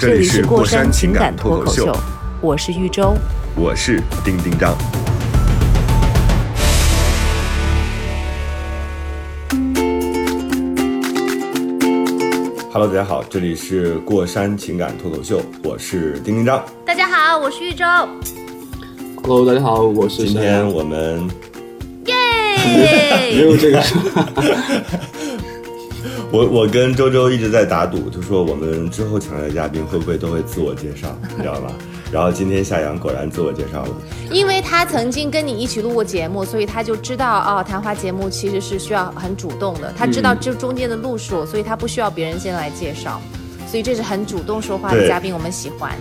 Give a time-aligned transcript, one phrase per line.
[0.00, 1.94] 这这里里是过山山情感感脱口秀，
[2.40, 3.14] 我是玉州。
[3.54, 4.74] 我是丁丁张。
[12.72, 16.64] Hello，大家好，这里是过山情感脱口秀，我是丁丁张。
[16.86, 17.84] 大家好，我是玉州。
[19.22, 20.66] Hello，大家好，我是今天。
[20.66, 21.28] 我们
[22.06, 23.36] 没耶！
[23.44, 23.94] 有这个 是
[26.32, 31.72] 我我跟周周一直在打赌，就说我们之后请来的嘉宾会不会都会自我介绍， 你知道吧？
[32.12, 33.90] 然后今天夏阳果然自我介绍了，
[34.30, 39.92] 因为他曾经跟你一起录过节目，所以他就知道哦，谈话节目其实是需要很主动的。
[39.96, 43.20] 他知道这中间的路数，所以他不需要别人先来介绍，
[43.66, 45.92] 所以这是很主动说话的嘉宾，我们喜欢。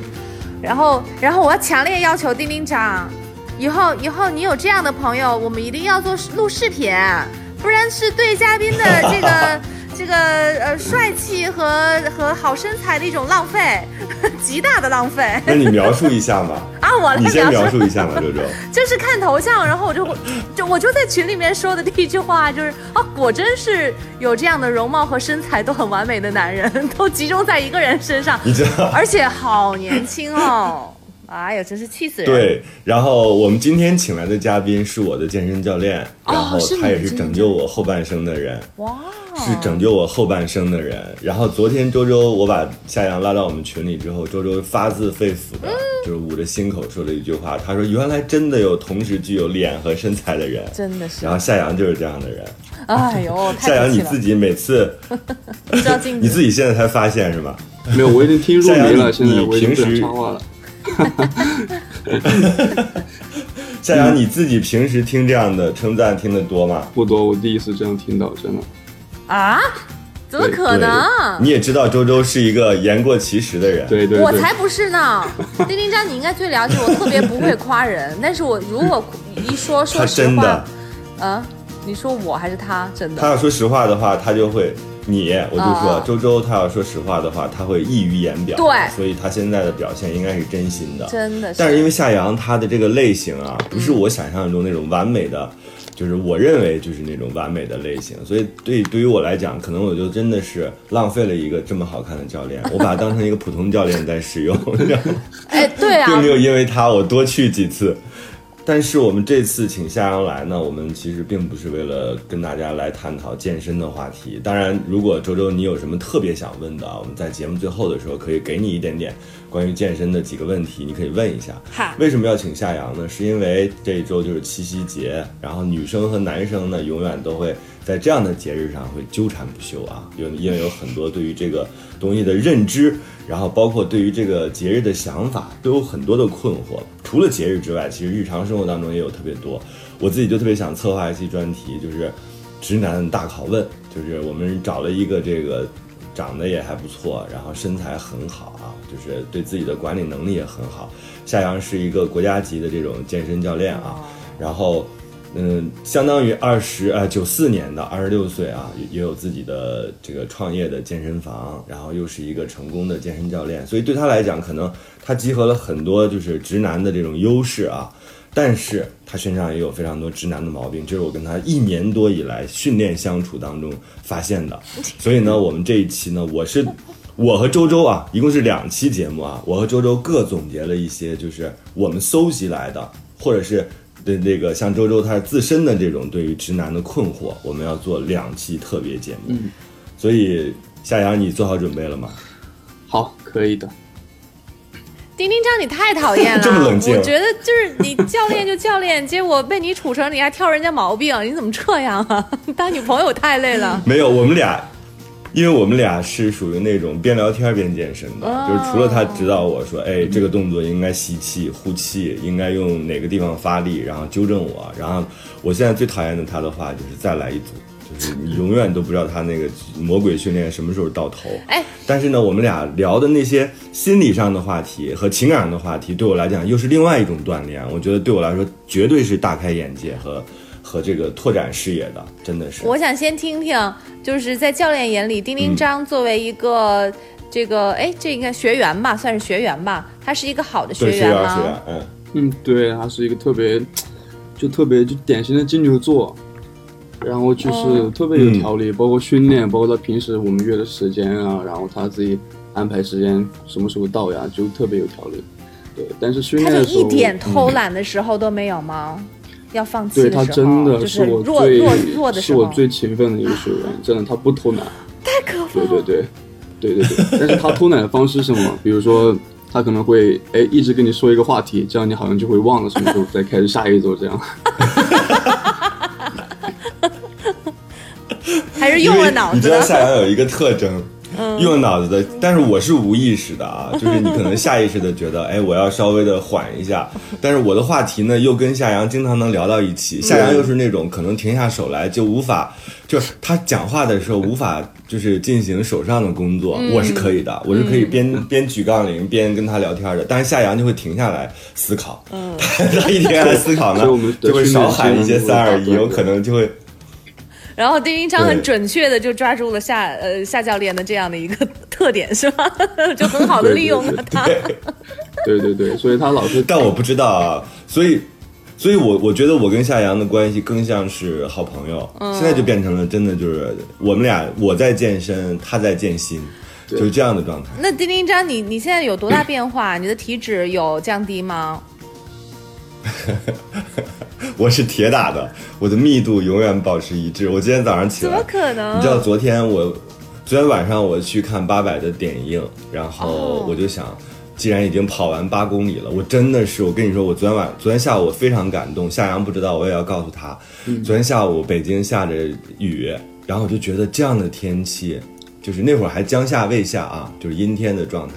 [0.61, 3.09] 然后，然后我要强烈要求丁丁长，
[3.58, 6.91] 以后以后你有这样的朋友，我们一定要做录视频，
[7.61, 9.61] 不然是对嘉宾的这个
[10.00, 13.81] 这个呃帅气和和好身材的一种浪费，
[14.42, 16.55] 极大的浪费那你描述一下嘛？
[16.80, 16.97] 啊！
[16.97, 18.39] 我来你先描描述一下嘛，周周。
[18.72, 20.08] 就是看头像，然后我就
[20.55, 28.89] 就我就在群里面说的第一句话就是啊，果真是有这样的容貌和身材都很完美的男人，都集中在一个人身上，你知道？
[28.94, 30.94] 而且好年轻哦！
[31.30, 38.97] 哎呀，真是气死人！，对，然后我们今天请来的嘉宾是我的健身教练，哦然后他也是拯救我后半生的人，哇，
[39.38, 40.99] 是拯救我后半生的人。
[41.21, 50.64] 然后昨天周周我把夏阳拉到我们群里之后，周周发自肺腑的，嗯就是捂着心口说了一句话，他说原来真的有同时具有脸和身材的人。
[50.73, 52.43] 真的是然，后夏阳就是这样的人。
[52.87, 54.92] 哎呦， 夏阳你自己每次
[55.86, 57.55] 照镜子， 你自己现在才发现是吧？
[57.95, 60.42] 没有，我已经听入夏阳迷了，你现在你我已经不想平时插话了。
[63.82, 66.88] 夏阳你自己平时听这样的称赞听得多吗？
[66.94, 68.62] 不多，我第一次这样听到，真的。
[69.28, 69.60] 啊？
[70.30, 71.08] 怎么可能？
[71.42, 73.88] 你也知道周周是一个言过其实的人。
[73.88, 75.26] 对对对，我才不是呢！
[75.67, 78.16] 丁丁章，你应该最了解我，特别不会夸人。
[78.22, 79.04] 但是我如果
[79.36, 80.64] 一说说他实话真的，，
[81.22, 81.44] 嗯，
[81.84, 82.88] 你说我还是他？
[82.94, 84.76] 真的他要说实话的话，他就会
[85.11, 88.58] 你，我就说、哦周周，他要说实话的话，他会溢于言表。
[88.58, 91.08] 对所以他现在的表现应该是真心的。
[91.08, 91.59] 真的是。
[91.59, 95.49] 但是因为夏阳他的这个类型啊，不是我想象中那种完美的，
[95.95, 104.58] 就是我认为就是那种完美的类型，所以对对于我来讲，可能我就真的是浪费了一个这么好看的教练，我把他当成一个普通教练在使用？
[105.49, 107.98] 哎，对啊，并没有因为他我多去几次。
[108.69, 114.39] 但是我们这次请夏阳来呢，我们其实并不是为了跟大家来探讨健身的话题。
[114.43, 119.11] 当然，如果周周你有什么特别想问的啊，我们在节目最后的时候可以给你一点点
[119.49, 121.59] 关于健身的几个问题，你可以问一下。
[121.71, 123.09] 好为什么要请夏阳呢？
[123.09, 131.68] 是因为这一周就是七夕节，然后女生和男生呢，永远都会在这样的节日上会纠缠不休啊，有因为有很多对于这个
[132.00, 132.95] 东西的认知，
[133.27, 136.81] 然后包括对于这个节日的想法，都有很多的困惑。
[137.04, 139.62] 除了节日之外，其实日常生活当中也有特别多。
[140.00, 142.12] 我自己就特别想策划一期专题，就是
[142.62, 145.68] 直男大拷问，就是我们找了一个这个
[146.15, 150.92] 长得也还不错，然后身材很好啊，就是对自己的管理能力也很好。
[151.25, 154.00] 夏阳是一个国家级的这种健身教练啊，
[154.39, 154.88] 然后。
[155.36, 164.72] 嗯，相当于二十呃九四年的二十六岁啊，也也有自己的这个创业的健身房，然后又是一个成功的健身教练，所以对他来讲，可能
[165.06, 167.94] 他集合了很多就是直男的这种优势啊，
[168.34, 174.60] 但是他身上也有非常多直男的毛病，这是我跟他一年多以来训练相处当中发现的。
[174.98, 176.66] 所以呢，我们这一期呢，我是
[177.16, 183.70] 我和周周啊，一共是两期节目啊，我和周周各总结了一些就是我们搜集来的，或者是。
[184.06, 189.36] 对那个像周周他自身的这种对于直男的困惑，我们要做两期特别节目，
[189.98, 190.54] 所以
[190.84, 192.10] 夏阳你做好准备了吗？
[192.88, 193.69] 好，可以的。
[195.18, 196.40] 丁丁章，你太讨厌了！
[196.44, 202.25] 这么冷静我觉得就是你教练就教练，结果被你处成你还挑人家毛病，你怎么这样啊？
[202.56, 203.81] 当女朋友太累了。
[203.86, 204.63] 没有，我们俩，
[205.34, 214.72] 因为我们俩是属于那种边聊天边健身的，哦就是除了他指导我说，哎，这个动作应该吸气、呼气，应该用哪个地方发力，然后纠正我。
[214.78, 215.04] 然后
[215.42, 217.54] 我现在最讨厌的他的话就是再来一组，
[217.94, 219.48] 就是你永远都不知道他那个
[219.80, 221.30] 魔鬼训练什么时候到头。
[221.48, 227.64] 哎，但是呢，我们俩聊的那些心理上的话题和情感上的话题，对我来讲又是另外一种锻炼。
[227.72, 230.24] 我觉得对我来说，绝对是大开眼界和
[230.69, 232.63] 和这个拓展视野的，真的是。
[232.63, 233.74] 我想先听听，
[234.04, 236.94] 就是在教练眼里，丁丁张作为一个
[237.31, 241.21] 这个，哎，这应该学员吧，算是学员吧，他是一个好的学员吗？
[241.21, 241.81] 员学员，嗯，
[242.13, 243.60] 嗯，对，他是一个特别，
[244.38, 246.16] 就特别就典型的金牛座，
[247.04, 252.19] 然后就是哦特别有条理，包括训练，包括他平时我们约的时间啊，然后他自己
[252.54, 255.24] 安排时间什么时候到呀，就特别有条理。
[255.75, 259.04] 对，但是训他就练的时候，一点嗯偷懒的时候都没有吗？
[259.51, 264.62] 要放弃对他的时候，真的就是我最弱弱弱的时候，是我最勤奋的一个学员， 真的他不偷奶。
[265.04, 265.66] 太可怕了。
[265.68, 266.06] 对对对，
[266.60, 267.06] 对对对。
[267.19, 268.60] 但是他偷奶的方式是什么？
[268.62, 269.16] 比如说
[269.51, 274.19] 他可能会哎一直跟你说一个话题，这样你好像就会忘了什么时候再开始下一周这样。
[278.60, 279.60] 还是用了脑你知道。
[279.62, 280.84] 夏阳有一个特征，嗯
[281.39, 286.89] 用脑子的，但是我是无意识的啊， 就是你可能下意识的觉得，哎，我要稍微的缓一下，
[287.21, 292.56] 但是我的话题呢又跟夏阳经常能聊到一起，夏阳又是那种可能停下手来就无法，
[292.88, 296.71] 就是他讲话的时候无法就是进行手上的工作，嗯。
[296.74, 302.04] 我是可以的，我是可以边边举杠铃边跟他聊天的，但是夏阳就会停下来思考，
[302.48, 303.86] 他一停下来思考呢
[304.22, 306.50] 就会少喊一些三二一，有可能就会。
[307.60, 312.50] 然后丁丁张很准确的就抓住了夏呃夏教练的这样的一个特点，是吧？
[312.96, 314.26] 就很好的利用了他。
[315.26, 318.00] 对对对，所以他老是 但我不知道啊，所以，
[318.56, 326.22] 所以我我觉得我跟夏阳的关系更像是好朋友，现在就变成了真的就是我们俩我在健身，他在健心，
[326.66, 327.50] 就是这样的状态。
[327.60, 329.78] 那丁丁张，你你现在有多大变化？
[329.78, 331.62] 你的体脂有降低吗？
[334.38, 335.30] 我是铁打的，
[335.60, 337.30] 我的密度永远保持一致。
[337.30, 338.78] 我今天早上起来怎么，可能？
[338.78, 339.66] 你知道昨天我，
[340.26, 342.42] 昨天晚上我去看八百的点映，
[342.72, 343.98] 然后哦我就想，
[344.36, 348.90] 既然已经跑完八公里了，我真的是，我跟你说，我昨天晚，昨天下午我非常感动。
[348.90, 350.38] 夏阳不知道，我也要告诉他，
[350.84, 352.16] 昨天下午北京下着
[352.58, 352.94] 雨，
[353.28, 355.00] 然后我就觉得这样的天气，
[355.42, 358.16] 就是那会儿还将下未下啊，就是阴天的状态，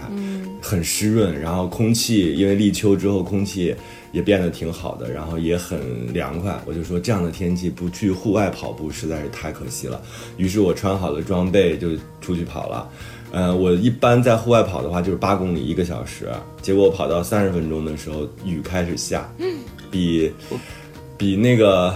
[0.61, 3.75] 很湿润，然后空气因为立秋之后空气
[4.13, 5.81] 也变得挺好的，然后也很
[6.13, 6.57] 凉快。
[6.65, 10.01] 我就说这样的天气不去户外跑步实在是太可惜了。
[10.37, 11.89] 于是我穿好了装备就
[12.21, 12.89] 出去跑了。
[13.33, 16.29] 呃，我一般在户外跑的话就是八公里一个小时，
[16.61, 19.29] 结果我跑到三十分钟的时候雨开始下，
[19.91, 20.31] 比
[21.17, 21.95] 比那个。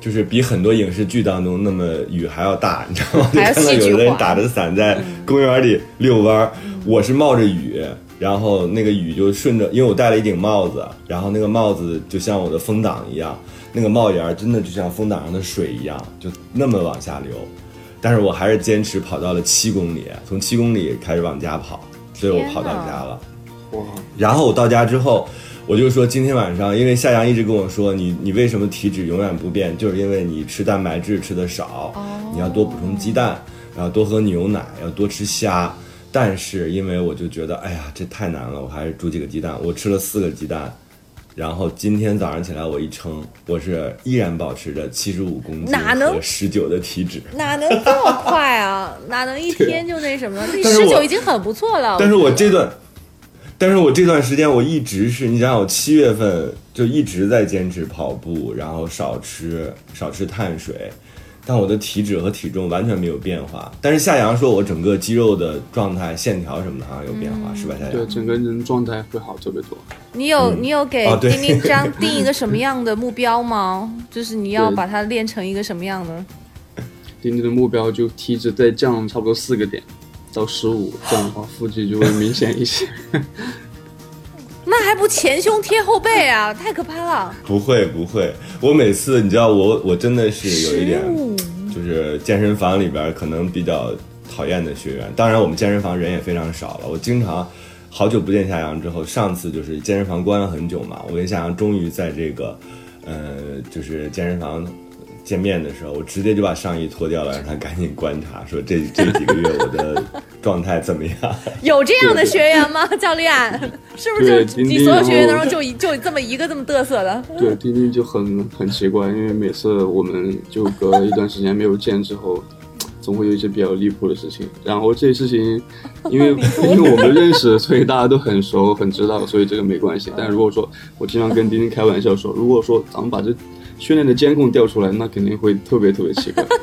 [0.00, 3.30] 就是比很多影视剧当中那么雨还要大， 你知道吗？
[3.32, 6.52] 就看到有的人打着伞在公园里遛弯儿，
[6.84, 7.80] 我是冒着雨，
[8.22, 13.36] 然后那个雨就顺着，因为我戴了一顶帽子，然后那个帽子就像我的风挡一样，
[13.72, 17.32] 那个帽檐真的就像风挡上的水一样，就那么往下流。
[18.00, 21.80] 但是我还是坚持跑到了七公里，从七公里开始往家跑，
[22.14, 23.20] 所以我跑到家了。
[23.72, 23.82] 哇，
[24.16, 25.28] 然后我到家之后，
[25.66, 31.92] 我就说今天晚上，因为夏阳一直跟我说，你你为什么体脂永远不变，就是因为你吃蛋白质吃的少，
[32.32, 33.42] 你要多补充鸡蛋，
[33.74, 35.74] 然后多喝牛奶，要多吃虾。
[36.12, 39.56] 但是因为我就觉得，哎呀，这太难了，我还是煮几个鸡蛋。
[39.64, 40.70] 我吃了四个鸡蛋，
[41.34, 45.74] 然后今天早上起来我一称，我是依然保持着七十五公斤
[46.20, 47.22] 十九的体脂。
[47.34, 48.94] 哪能这么快啊？
[49.08, 50.46] 哪能一天就那什么了？
[50.52, 51.96] 这但是我十九已经很不错了。
[51.98, 52.70] 但是我这段，
[53.56, 60.92] 但是我这段时间我一直是你想想，我七月份就一直在坚持跑步，然后少吃少吃碳水，
[61.44, 63.70] 但我的体脂和体重完全没有变化。
[63.80, 67.74] 但是夏阳说我整个肌肉的状态、线条什么的好像有变化，是吧？
[67.78, 69.76] 夏阳对，整个人状态会好特别多。
[70.12, 73.92] 你有你有给丁丁张 定一个什么样的目标吗？
[74.10, 76.24] 就是你要把它练成一个什么样的？
[77.20, 79.82] 丁丁的目标就体脂再降差不多四个点
[80.32, 82.86] 到十五，这样的话腹肌就会明显一些。
[84.74, 86.54] 那还不前胸贴后背啊？
[86.54, 87.36] 太可怕了！
[87.46, 91.02] 不会不会，我每次你知道我我真的是有一点，
[91.74, 93.92] 就是健身房里边可能比较
[94.34, 95.12] 讨厌的学员。
[95.14, 97.46] 当然我们健身房人也非常少了，我经常
[97.90, 102.58] 好久不见夏阳之后，上次就是健身房关了很久嘛，我跟夏阳终于在这个
[103.04, 103.36] 呃
[103.70, 104.66] 就是健身房。
[105.24, 110.02] 见面的时候，我直接就把上衣脱掉了，让他赶紧观察，说这这几个月我的
[110.42, 111.14] 状态怎么样？
[111.62, 112.86] 有这样的学员吗？
[112.96, 113.32] 教练，
[113.96, 117.22] 是不是对就你所有学员当中就一就这么一个这么嘚瑟的？
[117.38, 122.42] 对，丁丁就很很奇怪，因为每次我们就隔了一段时间没有见之后，
[123.00, 124.48] 总会有一些比较离谱的事情。
[124.64, 125.62] 然后这些事情，
[126.10, 126.30] 因为
[126.64, 130.12] 因为我们认识，所以大家都很熟很知道，所以这个没关系。
[130.16, 133.32] 但如果说我经常跟丁丁开玩笑说，如果说咱们把这
[133.82, 136.44] 训练的监控调出来，那肯定会特别特别奇怪。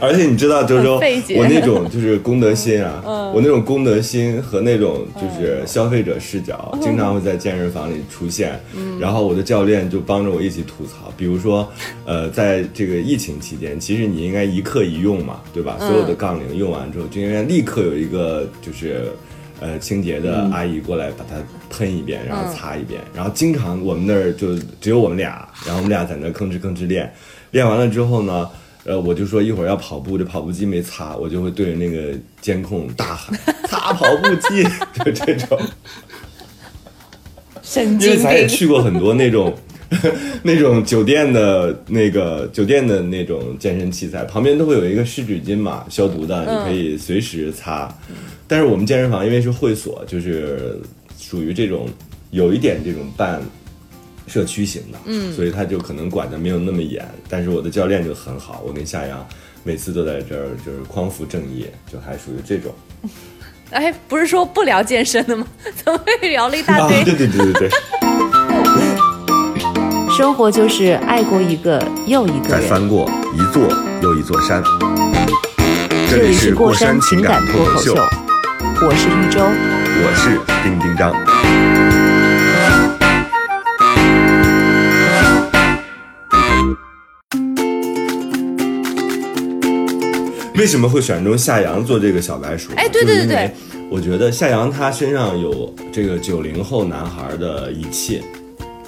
[0.00, 3.02] 而且你知道，周周很费，解我那种就是公德心啊，
[3.36, 8.58] 我那种公德心和那种就是消费者视角，经常会在健身房里出现。
[8.98, 11.70] 然后我的教练就帮着我一起吐槽，比如说，
[12.06, 15.76] 呃，在这个疫情期间，其实你应该一课一用嘛，对吧？
[15.78, 19.12] 所有的杠铃用完之后，就应该立刻有一个就是。
[19.60, 21.36] 呃，清洁的阿姨过来把它
[21.70, 23.00] 喷一遍，然后擦一遍。
[23.14, 27.10] 然后经常我们那儿就只有我们俩，然后我们俩在那吭哧吭哧练。
[27.52, 28.48] 练完了之后呢，
[28.84, 34.64] 呃，我就说一会儿要跑步，这跑步机没擦，我就会对着那个监控大喊“擦跑步机”，
[35.04, 35.58] 就这种。
[37.62, 38.16] 神因为。
[38.18, 39.54] 咱也去过很多那种
[40.42, 47.88] 那种酒店的那个酒店的那种健身器材，旁边都会有一个湿纸巾嘛，消毒的，你可以随时擦。
[48.46, 50.78] 但是我们健身房因为是会所，就是
[51.18, 51.88] 属于这种
[52.30, 53.40] 有一点这种半
[54.26, 57.06] 社区型的，嗯，所以他就可能管的没有那么严。
[57.28, 59.26] 但是我的教练就很好，我跟夏阳
[59.62, 62.72] 每次都在这儿就是匡扶正义，就还属于这种。
[63.70, 65.46] 哎，不是说不聊健身的吗？
[65.82, 67.02] 怎么会聊了一大啊，堆？
[67.02, 67.70] 对对对对对，
[70.14, 72.50] 生活就是爱过一个又一个人。
[72.50, 73.66] 再翻过一座
[74.02, 74.62] 又一座山。
[76.08, 77.96] 这里是过山情感脱口秀，
[78.86, 79.40] 我是玉州。
[79.44, 81.12] 我是丁丁张。
[90.56, 92.72] 为什么会选中夏阳做这个小白鼠？
[92.76, 93.54] 哎对对对就是因为
[93.90, 98.22] 我觉得夏阳他身上有这个九零后男孩的一切。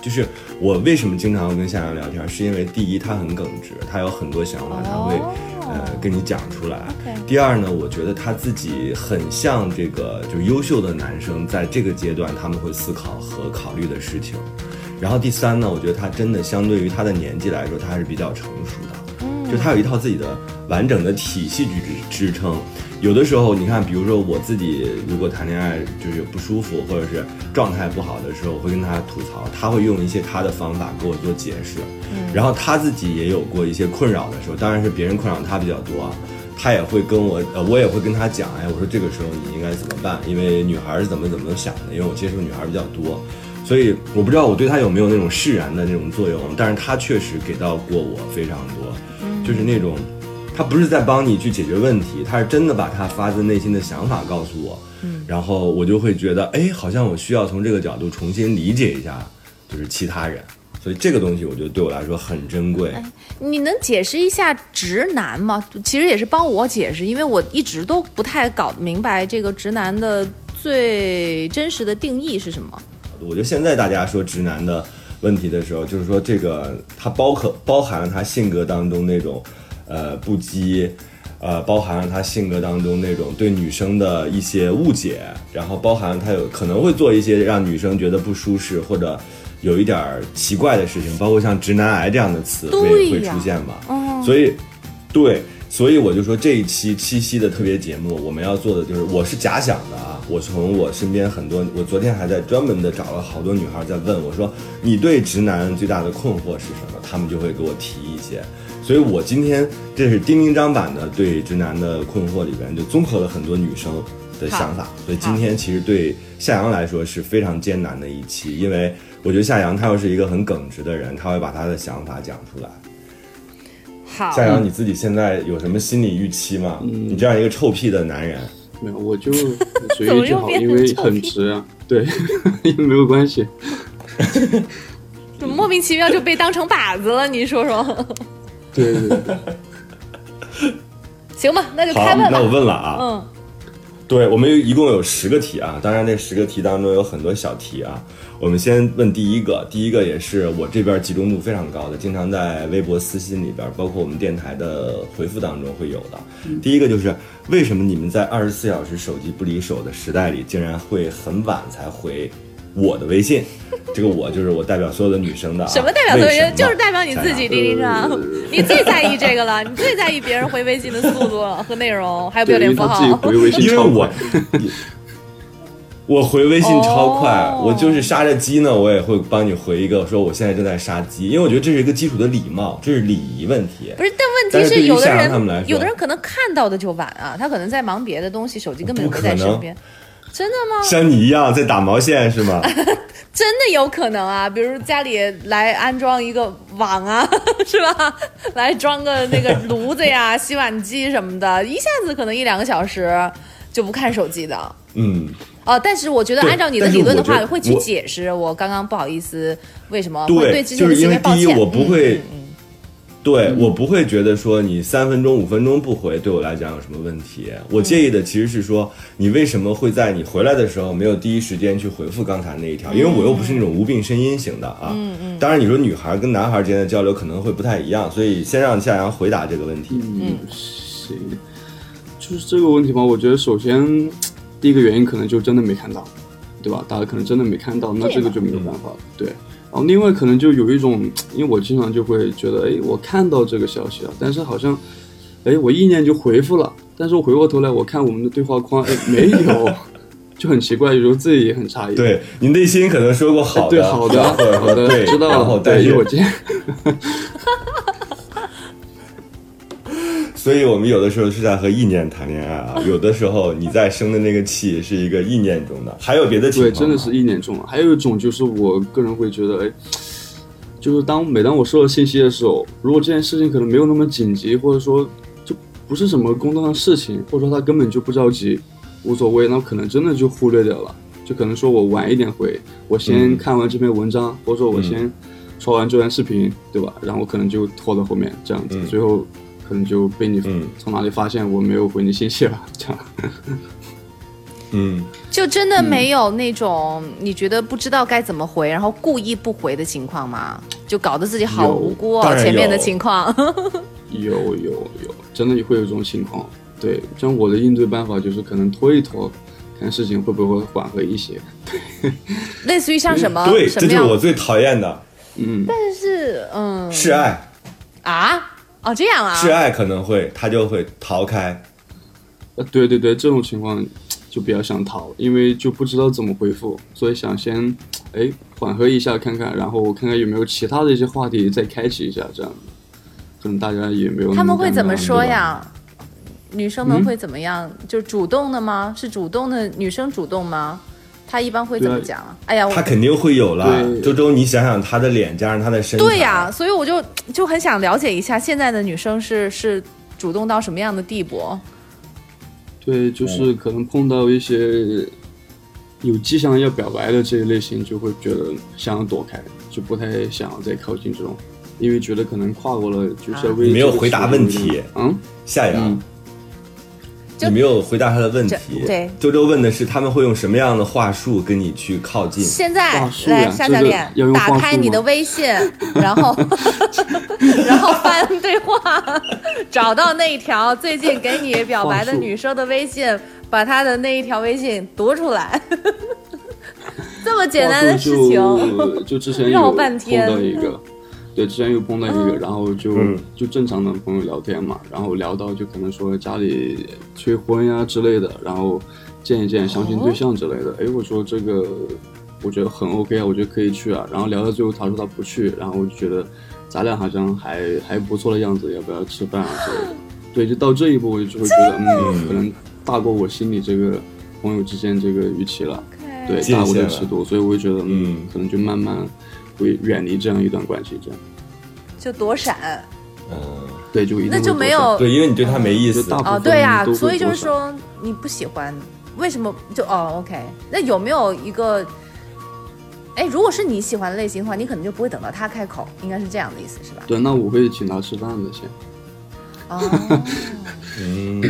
[0.01, 0.25] 就是
[0.61, 5.21] 我为什么经常跟夏阳聊天，是因为第一他很耿直，他有很多想法，他会
[5.69, 6.81] 呃跟你讲出来。
[7.27, 14.35] 第二呢，我觉得他自己很像这个就是优秀的男生，在这个阶段他们会思考和考虑的事情。
[15.01, 21.73] 然后第三呢，我觉得他真的相对于他的年纪来说，他还是比较成熟的，就他有一套自己的完整的体系去
[22.11, 22.57] 支支撑。
[23.01, 31.79] 有的时候，你看，比如说我自己如果谈恋爱就是不舒服或者是状态不好的时候，我会跟他吐槽，他会用一些他的方法给我做解释。
[32.33, 36.11] 然后他自己也有过一些困扰的时候，当然是别人困扰他比较多啊。
[36.59, 40.19] 他也会跟我，呃，我也会跟他讲，哎，我说这个时候你应该怎么办？
[40.27, 41.93] 因为女孩是怎么怎么想的？
[41.93, 43.23] 因为我接触女孩比较多，
[43.63, 48.91] 所以我不知道我对他有没有那种释然的那种作用，但是他确实给到过我非常多，
[49.47, 49.99] 就是那种，
[50.57, 59.19] 他不是在帮你去解决问题，他是真的把他发自内心的想法告诉我，嗯然后我就会觉得，哎，好像我需要从这个角度重新理解一下，
[59.69, 60.43] 就是其他人，
[60.83, 62.91] 所以这个东西我觉得对我来说很珍贵。
[63.39, 65.63] 你能解释一下直男吗？
[65.85, 70.27] 其实也是帮我解释，因为我一直都不太搞明白这个直男的
[70.63, 72.81] 最真实的定义是什么。
[73.21, 74.83] 我觉得现在大家说直男的
[75.21, 79.43] 问题的时候，就是说这个他包可包含了他性格当中那种
[79.87, 80.91] 呃不羁，
[81.41, 85.21] 呃包含了他性格当中那种对女生的一些误解，
[85.53, 89.19] 然后包含他有可能会做一些让女生觉得不舒适或者
[89.63, 94.23] 有一点儿奇怪的事情，包括像直男癌这样的词会会出现嘛。
[94.25, 94.53] 所以
[95.13, 104.53] 对，所以我就说这一期七夕的特别节目，我们要做的就是，我是假想的啊，我从我身边很多，我昨天还在专门的找了好多女孩在问我说，
[104.83, 107.01] 你对直男最大的困惑是什么？
[107.03, 108.43] 他们就会给我提一些。
[108.87, 113.93] 所以我今天这是丁丁张版的对直男的困惑里边，就综合了很多女生
[114.41, 114.87] 的想法。
[115.05, 122.69] 所以今天其实对夏阳来说是非常艰难的一期，因为我觉得夏阳他又是一个很耿直的人，他会把他的想法讲出来。
[124.05, 126.79] 好夏阳，你自己现在有什么心理预期吗？
[126.85, 128.41] 你这样一个臭屁的男人，
[128.81, 129.41] 没有，我就很
[129.97, 132.07] 随怎么意就好，因为很直啊，对，
[132.79, 133.45] 没有关系。
[135.41, 137.27] 怎么莫名其妙就被当成靶子了？
[137.27, 138.07] 你说说，
[138.77, 139.37] 对对对，
[141.37, 142.49] 行吧，那就开问，那我。
[142.49, 143.25] 问了啊，嗯，
[144.07, 148.03] 对我们一共有十个题啊，当然那十个题当中有很多小题啊。
[148.39, 156.19] 我们先问第一个，第一个也是我这边集中度非常高的，经常在微博私信里边，包括我们电台的回复当中会有的。
[156.61, 157.15] 第一个就是
[157.49, 162.31] 为什么你们在二十四小时手机不离手的时代里，竟然会很晚才回
[162.77, 163.43] 我的微信？
[163.95, 168.11] 这个我就是我代表所有的女生的、啊，什么代表所有就是代表你自己，丁丁章，
[168.51, 173.17] 你最在意这个了， 你最在意别人回微信的速度和内容，还有标点符为他自己号。
[173.17, 174.09] 回微信因为我，
[176.07, 183.95] 我回微信超快，哦我就是杀着鸡呢，我也会帮你回一个说我现在正在杀鸡，因为我觉得这是一个基础的礼貌，这是礼仪问题。
[183.97, 189.75] 不是，但问题是有的人，有的人可能看到的就晚啊，他可能在忙别的东西，手机根本就没不可能在身边。
[190.37, 190.83] 真的吗？
[190.83, 192.61] 像你一样在打毛线是吗？
[193.33, 197.27] 真的有可能啊，比如家里来安装一个网啊，
[197.67, 198.15] 是吧？
[198.55, 203.31] 来装个那个炉子呀、 洗碗机什么的，一下子可能一两个小时
[203.73, 204.75] 就不看手机的。
[204.95, 205.29] 嗯，
[205.67, 209.57] 哦，但是我觉得按照你的理论的话，会去解释我刚刚不好意思
[209.91, 211.19] 为什么会对，之前的就是因为。
[211.23, 212.23] 第一我不嗯会
[213.27, 217.49] 对我不会觉得说你三分钟、五分钟不回对我来讲有什么问题。
[217.73, 224.93] 我介意的其实是说你为什么会在你回来的时候没有第一时间去回复刚才那一条，因为我又不是那种无病呻吟型的啊。
[224.95, 225.39] 嗯嗯。
[225.41, 230.01] 当然你说女孩跟男孩之间的交流可能会不太一样，所以先让夏阳回答这个问题。
[230.01, 231.17] 嗯，行，
[232.21, 233.03] 就是这个问题吧。
[233.03, 234.09] 我觉得首先
[234.61, 236.07] 第一个原因可能就真的没看到，
[236.63, 236.85] 对吧？
[236.87, 238.97] 大家可能真的没看到，那这个就没有办法了。
[239.17, 239.33] 对。
[239.77, 241.05] 然后另外可能就有一种，
[241.37, 244.75] 因为我经常就会觉得，哎，我看到这个消息了，但是好像，
[245.45, 249.71] 哎，我意念就回复了，但是我回过头来我看我们的对话框，哎，没有，
[250.39, 251.95] 就很奇怪，有时候自己也很诧异。
[251.95, 254.23] 对你内心可能说过好的，对，好的，
[254.61, 256.25] 好的，知道了，对，但是一会儿见。
[260.47, 267.65] 所以我们有的时候是在和意念谈恋爱啊，有的时候你在生的那个气是一个意念中的，还有别的情况对，真的是意念中了。
[267.67, 269.73] 还有一种就是我个人会觉得，哎，
[270.79, 275.05] 就是当每当我收到信息的时候，如果这件事情可能没有那么紧急，或者说
[275.45, 275.53] 就
[275.89, 278.57] 不是什么工作上的事情，或者说他根本就不着急，
[279.03, 280.95] 无所谓，那可能真的就忽略掉了。
[281.25, 285.13] 就可能说我晚一点回，我先嗯看完这篇文章，或者说我先
[285.59, 286.95] 刷完这段视频，对吧？
[287.03, 289.27] 然后可能就拖到后面这样子，嗯最后
[289.69, 292.99] 可能就被你嗯从哪里发现我没有回你信息了，这样。
[294.73, 300.61] 嗯，就真的没有那种你觉得不知道该怎么回，然后故意不回的情况吗？
[300.87, 303.35] 就搞得自己好无辜哦，当然前面的情况。
[304.11, 304.71] 有有
[305.05, 306.49] 有，真的会有这种情况。
[306.81, 309.31] 对，像我的应对办法就是可能拖一拖，
[309.81, 311.41] 看事情会不会缓和一些。
[312.67, 314.03] 类似于像什么对，这什么样？
[314.03, 315.03] 就是我最讨厌的
[315.37, 317.51] 嗯，但是嗯示爱，
[318.03, 318.56] 啊
[318.87, 321.61] 哦这样啊，示爱可能会他就会逃开。
[322.55, 323.85] 呃，对对对，这种情况
[324.31, 327.77] 就比较想逃，因为就不知道怎么回复，所以想先
[328.13, 332.53] 哎缓和一下看看，然后我看看有没有其他的一些话题再开启一下，这样
[333.43, 335.23] 可能大家也没有他们会怎么说？
[335.25, 335.61] 呀？
[336.53, 337.71] 女生们嗯会怎么样？
[337.89, 338.95] 就主动的吗？
[338.97, 340.81] 是主动的女生主动吗？
[341.27, 342.37] 她一般会怎么讲啊？
[342.47, 343.85] 哎呀，我他肯定会有了。
[344.01, 349.83] 周周，你想想他的脸加上他的身材，对呀、所以我就就很想了解一下现在的女生是是
[350.17, 351.59] 主动到什么样的地步？
[352.85, 355.05] 对，就是可能碰到一些
[356.03, 361.37] 有迹象要表白的这一类型，就会觉得想要躲开，就不太想要再靠近这种，
[361.81, 365.13] 因为觉得可能跨过了就是要为没有回答问题嗯，
[365.45, 366.05] 夏阳嗯，就
[367.41, 368.57] 你没有回答他的问题。
[368.87, 372.43] 对周周问的是他们会用什么样的话术跟你去靠近？
[372.43, 375.45] 现在来夏教练打开你的微信，
[375.95, 376.37] 然后
[377.67, 379.03] 然后翻对话，
[379.71, 383.07] 找到那一条最近给你表白的女生的微信，
[383.51, 385.61] 把她的那一条微信读出来。
[387.25, 390.81] 这么简单的事情，就就之前绕半天到一个，
[391.37, 398.81] 对，之前又碰到一个，然后就、嗯就正常的朋友聊天嘛，然后聊到就可能说家里催婚呀之类的，然后
[399.23, 400.75] 见一见相亲对象之类的。
[400.81, 401.63] 哎、我说这个
[402.43, 404.09] 我觉得很 OK 啊，我觉得可以去啊。
[404.11, 406.27] 然后聊到最后，他说他不去，然后我就觉得
[406.71, 409.95] 咱俩好像还还不错的样子，要不要吃饭啊之类的。
[410.33, 412.51] 对，就到这一步，我就会觉得嗯，可能
[412.83, 414.01] 大过我心里这个
[414.41, 415.85] 朋友之间这个预期了。
[416.27, 418.97] 对，大过这尺度，所以我就觉得，嗯嗯，可能就慢慢
[419.59, 421.19] 会远离这样一段关系，这样，
[421.99, 422.85] 就躲闪。
[423.31, 423.37] 嗯，
[423.93, 428.75] 对，就一定那就没有对，因为你对他没意思哦，对呀、都会所以就是说你不喜欢，
[429.17, 430.41] 为什么就哦，OK？
[430.71, 431.85] 那有没有一个？
[433.17, 437.03] 哎，如果是你喜欢的类型的话，你可能就不会等到他开口，应该是这样的意思，是吧？
[437.07, 438.65] 对，那我会请他吃饭的先。
[439.69, 439.81] 哦，
[441.01, 441.43] 嗯，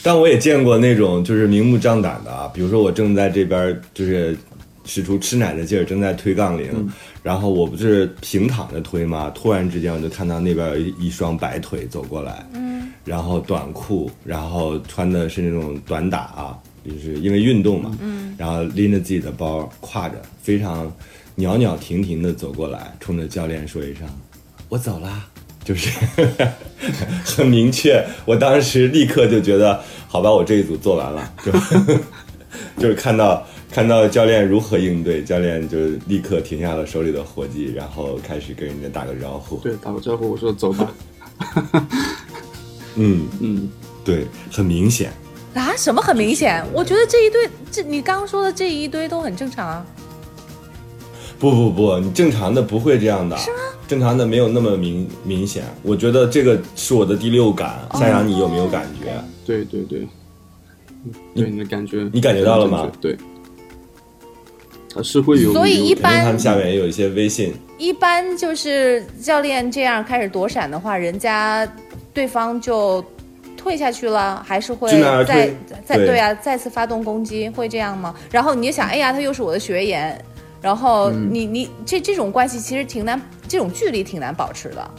[0.00, 4.38] 但我也见过那种就是明目张胆的啊，比如说我正在这边就是
[4.84, 6.90] 使出吃奶的劲儿，正在推杠铃，
[7.22, 9.30] 然后我不是平躺着推吗？
[9.34, 20.92] 突然之间我就看到那边有一一双白腿走过来，嗯，然后短裤，然后穿的是那种短打啊，就是因为运动嘛，嗯，然后拎着自己的包，挎着，非常
[21.36, 24.06] 袅袅婷婷的走过来，冲着教练说一声
[24.68, 25.26] ：“我走啦。”
[25.64, 25.90] 就是
[27.24, 31.52] 很明确，我当时立刻就觉得，好吧，我这一组做完了，就
[32.82, 39.56] 就是看到看到教练如何应对，教练就立刻停下了手里的活计，然后开始跟人家打个招呼。
[39.56, 40.92] 对，打个招呼，我说走吧。
[42.96, 43.70] 嗯，嗯，
[44.04, 45.10] 对，很明显。
[45.54, 46.62] 啊，什么很明显？
[46.74, 49.86] 我觉得这一堆，这你刚刚说的这一堆都很正常啊。
[51.38, 53.56] 不不不，你正常的不会这样的，是吗？
[53.88, 55.64] 正常的没有那么明明显。
[55.82, 57.88] 我觉得这个是我的第六感。
[57.94, 59.24] 夏阳，你有没有感觉？
[59.46, 60.06] 对对对，
[61.34, 62.92] 对你的感觉，你感觉到了吗？
[63.00, 63.22] 对，他
[65.00, 65.52] 是会有。
[65.52, 67.54] 所以一般他们下面也有一些微信。
[67.78, 71.64] 一般就是教练这样开始躲闪的话，人家
[72.12, 73.04] 对方就
[73.56, 74.90] 退下去了，还是会
[75.24, 78.12] 再再对啊，再次发动攻击，会这样吗？
[78.32, 80.20] 然后你就想，哎呀，他又是我的学员。
[80.60, 84.90] 然后你你这这种关系其实挺难，这种距离挺难保持的。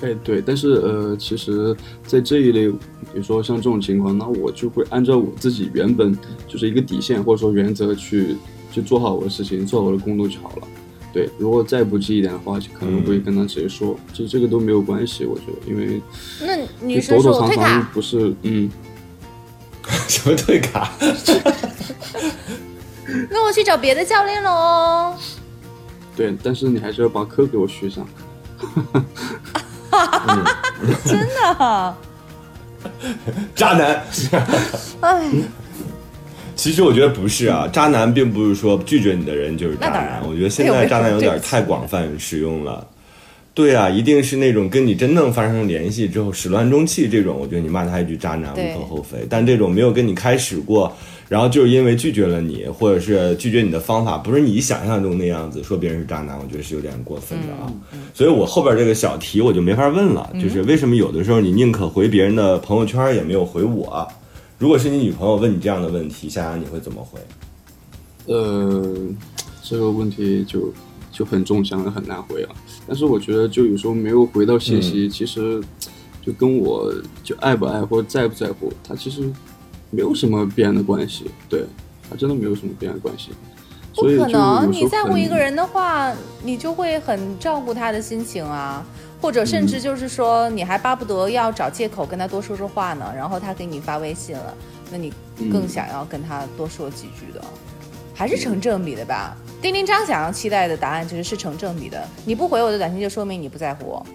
[0.00, 1.76] 哎，对，但是呃，其实，
[2.06, 2.78] 在这一类，比
[3.14, 8.36] 如说像这种情况，那我就会按照我自己原本就是一个底线或者说原则去
[8.72, 10.66] 去做好我的事情，做好我的工作就好了。
[11.12, 16.02] 对，如果再不济一点的话，就可能会跟他直接说，其实这个都没有关系，我觉得，因为
[16.40, 18.70] 那女生说躲躲藏藏不是嗯，
[20.08, 20.92] 什么退卡？
[23.30, 25.16] 那我去找别的教练了哦。
[26.14, 28.06] 对，但是你还是要把课给我续上。
[31.04, 31.96] 真的？
[33.54, 34.04] 渣男。
[35.00, 35.30] 哎，
[36.66, 40.20] 其实我觉得不是啊，渣男并不是说拒绝你的人就是渣男。
[40.28, 42.84] 我觉得现在渣男有点太广泛使用了。
[43.54, 49.16] 对啊，一定是那种跟你真正发生联系之后始乱终弃这种，我觉得你骂他一句渣男无可厚非。
[49.30, 50.92] 但这种没有跟你开始过。
[51.28, 57.70] 然后就是因为拒绝了你，或者是拒绝你的方法不是你想象中那样子，说别人是渣男，我觉得是有点过分的啊。
[58.12, 64.04] 所以我后边这个小题我就没法问了，就是为什么有的时候你宁可回别人的朋友圈也没有回我？
[64.58, 67.20] 如果是你女朋友问你这样的问题，夏阳你会怎么回？
[68.26, 68.96] 呃，
[69.62, 70.72] 这个问题就
[71.12, 72.54] 就很中枪了，很难回啊。
[72.86, 75.62] 但是我觉得就有时候没有回到信息，其实
[76.22, 76.92] 就跟我
[77.22, 79.32] 就爱不爱或者在不在乎他其实。
[79.88, 81.64] 没有什么必然的关系，对
[82.10, 83.30] 他真的没有什么必然关系。
[83.94, 88.84] 不可能，你在乎一个人的话，你就会很照顾他的心情啊，
[89.20, 93.12] 或者甚至就是说，你还巴不得要找借口跟他多说说话呢。
[93.16, 94.54] 然后他给你发微信了，
[94.90, 95.12] 那你
[95.50, 97.40] 更想要跟他多说几句的，
[98.14, 99.36] 还是成正比的吧？
[99.60, 102.06] 丁丁张想要期待的答案就是是成正比的。
[102.24, 104.06] 你不回我的短信，就说明你不在乎我。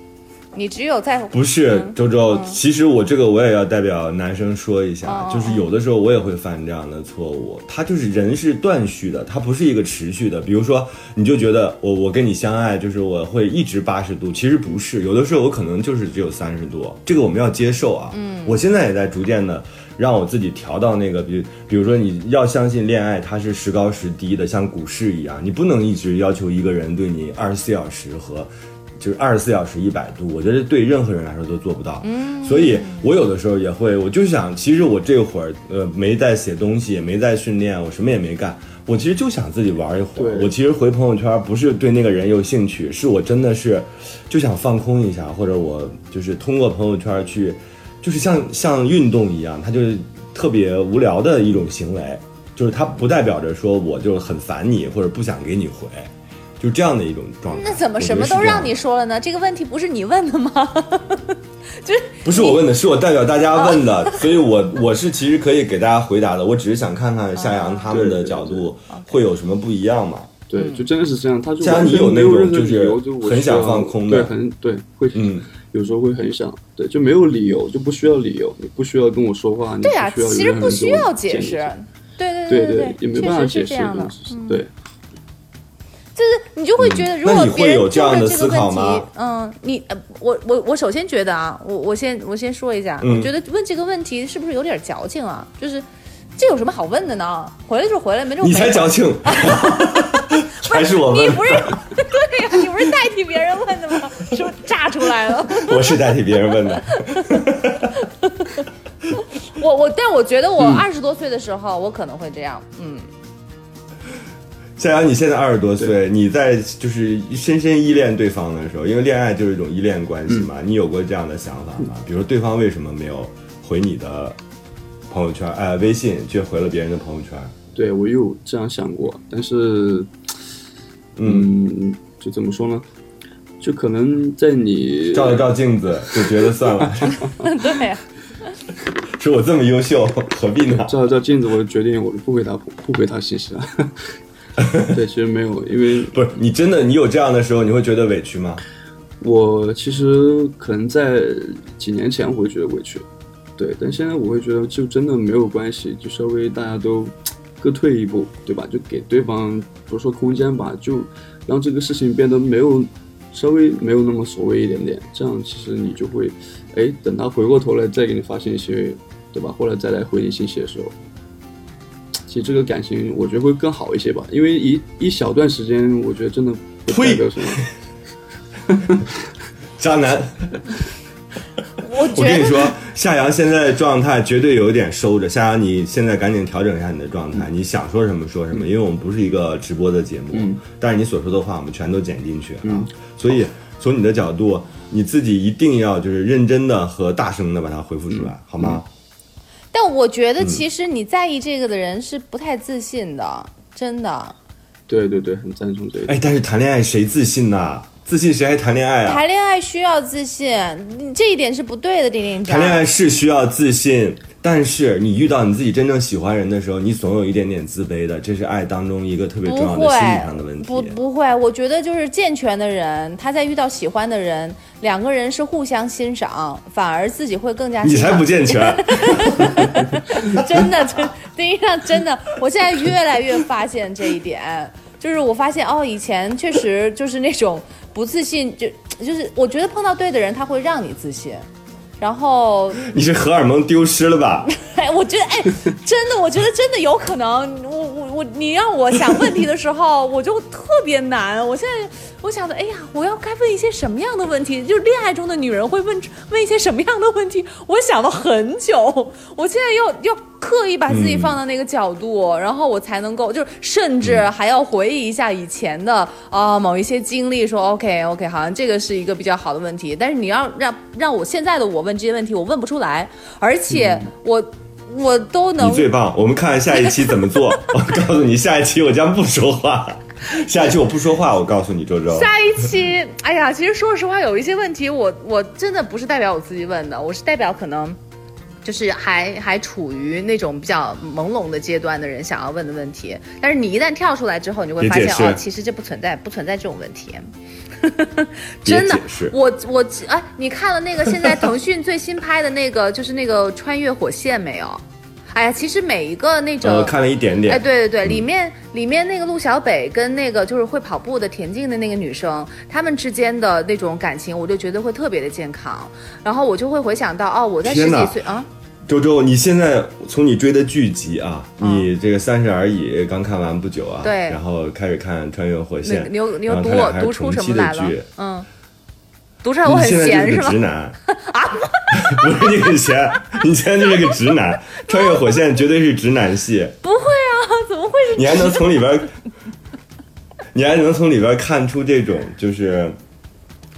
[0.54, 7.58] 你只有在不是周周，其实我这个我也要代表男生说一下，就是有的时候我也会犯这样的错误。
[7.68, 10.42] 他就是人是断续的，他不是一个持续的。
[10.42, 10.86] 比如说，
[11.16, 18.12] 你就觉得我我跟你相爱，就是我会一直八十度，其实不是，有的时候我可能就是只有三十度，这个我们要接受啊。
[18.14, 19.64] 嗯，我现在也在逐渐的
[19.98, 28.46] 让我自己调到那个，比比如说你要相信恋爱，它是时高时低的，像股市一样，你不能一直要求一个人对你二十四小时和。
[29.02, 32.04] 就是二十四小时一百度，我觉得对任何人来说都做不到。
[32.06, 40.38] 嗯，所以我有的时候也会，我就想，其实我这会儿呃没在写东西，也没在训练，我什么也没干，我其实就想自己玩一会儿。
[40.44, 43.82] 我其实回朋友圈不是对那个人有兴趣，是我真的是
[44.30, 47.52] 就想放空一下，或者我就是通过朋友圈去，
[48.04, 49.98] 就是像像运动一样，它就是
[50.32, 52.04] 特别无聊的一种行为，
[52.56, 55.88] 就是它不代表着说我就很烦你或者不想给你回。
[56.62, 59.19] 就这样的一种状态，那怎么什么都让你说了呢？
[59.19, 60.52] 这个问题不是你问的吗？
[61.84, 66.45] 就是不是我问的，是我代表大家问的， 所以我我是其实可以给大家回答的。
[66.45, 68.78] 我只是想看看夏阳他们的角度
[69.10, 70.19] 会有什么不一样嘛？
[70.47, 71.41] 对，就真的是这样。
[71.41, 72.91] 他夏阳，你有那种就是
[73.28, 81.58] 很想放空的，对，很对，会嗯，有时候会很想，对，就没有理由，就不需要理由，你不需要跟我说话，对啊，其实不需要解释，
[82.17, 83.76] 对对对对对，也没办法解释，
[84.47, 84.67] 对。
[86.22, 89.02] 就是你就会觉得，如果别人这样的思考吗？
[89.16, 95.46] 嗯，你呃，我我我首先觉得啊，我我先我先说一下，我觉得问这个问题是不是有点矫情啊？
[95.60, 95.82] 就是
[96.38, 97.52] 这有什么好问的呢？
[97.68, 99.12] 回来就回来，没这么你才矫情，
[100.70, 101.26] 还是我问？
[101.26, 101.58] 你不是对
[102.46, 102.50] 呀？
[102.54, 104.08] 你不是代替别人问的吗？
[104.30, 105.44] 是不是炸出来了？
[105.76, 106.84] 我是代替别人问的。
[109.60, 113.00] 我我，但我觉得我二十多岁的时候，我可能会这样，嗯。
[114.82, 121.94] 夏阳，你现在二十多岁，你在就是深深依恋对方的时候，因为恋爱就是一种依恋关系嘛，你有过这样的想法吗？
[122.04, 123.24] 比如对方为什么没有
[123.62, 124.36] 回你的
[125.13, 127.38] 朋友圈，哎，微信却回了别人的朋友圈？
[127.76, 130.04] 对我有这样想过，但是，
[131.17, 132.82] 嗯，就怎么说呢？
[133.60, 136.91] 就可能在你照了照镜子，就觉得算了。
[137.62, 137.96] 对，
[139.20, 140.84] 说我这么优秀，何必呢？
[140.89, 143.63] 照了照镜子，我就决定我不回他不回他信息了。
[144.96, 148.56] 对，其实没有，因为不是你真的，你有这样的时候，你会觉得委屈吗？
[149.24, 151.22] 我其实可能在
[151.78, 153.00] 几年前会觉得委屈，
[153.56, 157.06] 对，但现在我会觉得就真的没有关系，就稍微大家都
[157.60, 158.68] 各退一步，对吧？
[158.70, 161.02] 就给对方不是说空间吧，就
[161.46, 162.84] 让这个事情变得没有
[163.32, 166.30] 稍微没有那么所谓一点点，这样其实你就会，
[166.76, 168.96] 哎，等他回过头来再给你发信息，
[169.32, 169.54] 对吧？
[169.56, 170.92] 或者再来回你信息的时候，
[172.32, 176.54] 其实这个感情我觉得会更好一些吧，因为一一小段时间，我觉得真的
[176.86, 177.41] 不代表什
[178.88, 179.02] 么。
[179.78, 180.17] 渣男。
[181.89, 182.58] 我我跟你说，
[182.96, 185.28] 夏阳现在的状态绝对有一点收着。
[185.28, 192.60] 夏阳，你现在赶紧调整一下你的状态，你想说什么说什么，因为我们不是一个直播的节目，嗯但是你所说的话我们全都剪进去啊。
[192.63, 192.86] 嗯
[193.17, 193.46] 所以
[193.78, 198.82] 从你的角度，你自己一定要就是认真的和大声的把它回复出来，好吗？
[199.72, 204.36] 但我觉得其实你在意这个的人是不太自信的，真的。
[204.88, 206.14] 对对对，很赞同这个。
[206.14, 207.82] 哎，但是谈恋爱谁自信呐？
[208.12, 209.13] 自信谁还谈恋爱啊？
[209.13, 210.54] 谈恋爱需要自信，
[211.00, 212.60] 你这一点是不对的，丁丁长。
[212.60, 220.67] 谈恋爱是需要自信，但是你遇到你自己真正喜欢人的时候，你总有一点点自卑的，这是爱当中一个特别重要的心理上的问，题。
[220.67, 227.84] 不不会，我觉得就是健全的人，他在遇到喜欢的人，两个人是互相欣赏，反而自己会更加。
[227.84, 228.76] 你才不健全。
[230.45, 234.69] 真的，真丁一上真的，我现在越来越发现这一点，
[235.00, 237.58] 就是我发现哦，以前确实就是那种
[237.94, 238.68] 不自信，就
[239.06, 241.34] 就是我觉得碰到对的人，他会让你自信。
[242.00, 244.48] 然后， 你是荷尔蒙丢失了吧？
[244.76, 245.44] 哎，我觉得，哎，
[245.86, 247.64] 真的，我觉得真的有可能。
[247.64, 251.48] 我我我，你让我想问题的时候，我就特别难。
[251.48, 251.88] 我现在
[252.22, 254.66] 我想的，哎呀，我要该问一些什么样的问题？
[254.66, 256.02] 就是恋爱中的女人会问
[256.32, 257.46] 问一些什么样的问题？
[257.68, 269.96] 我想了很久，我现在要要刻意把自己放到那个角度，然后我才能够，就是甚至还要回忆一下以前的啊、某一些经历，说 OK OK，好像这个是一个比较好的问题。
[269.96, 273.08] 但是你要让让我现在的我问这些问题，我问不出来，
[273.40, 274.44] 而且我。
[274.98, 276.14] 我都能你最棒！
[276.18, 277.48] 我们看下一期怎么做。
[277.74, 279.88] 我告诉你，下一期我将不说话。
[280.46, 282.20] 下一期我不说话，我告诉你，周周。
[282.20, 287.96] 下一期，哎呀，其实说实话，有一些问题我我真的不是代表我自己问的，我是代表可能
[288.63, 293.17] 就是还还处于那种比较朦胧的阶段的人想要问的问题。
[293.41, 297.15] 但是你一旦跳出来之后，你就会发现哦，其实这不存在，不存在这种问题。
[298.63, 299.00] 别真的，
[299.34, 304.82] 我我哎，你看了那个现在腾讯最新拍的那个，就是那个穿越火线没有？
[305.34, 307.54] 哎呀，其实每一个那种、呃，看了一点点。
[307.54, 315.89] 哎，对对对，里面里面那个陆小北跟那个就是会跑步的田径的那个女生，她们之间的那种感情，我就觉得会特别的健康。
[316.24, 318.44] 然后我就会回想到，哦，我在十几岁啊，
[318.88, 327.89] 周周，你现在从你追的剧集啊，嗯你这个《三十而已》刚看完不久啊，对然后开始看《穿越火线》，你又你又读我读出什么来了？
[328.17, 328.46] 嗯，
[329.44, 330.60] 读出来我很你现在闲是吧就是个直？
[330.60, 330.72] 男
[331.34, 331.58] 啊？
[332.40, 333.12] 不是你很闲，
[333.44, 334.60] 你现在就是个直男。
[334.88, 337.36] 穿越火线绝对是直男戏，不会啊，
[337.68, 338.18] 怎么会是？
[338.18, 339.00] 你还能从里边，
[340.54, 342.92] 你还能从里边看出这种就是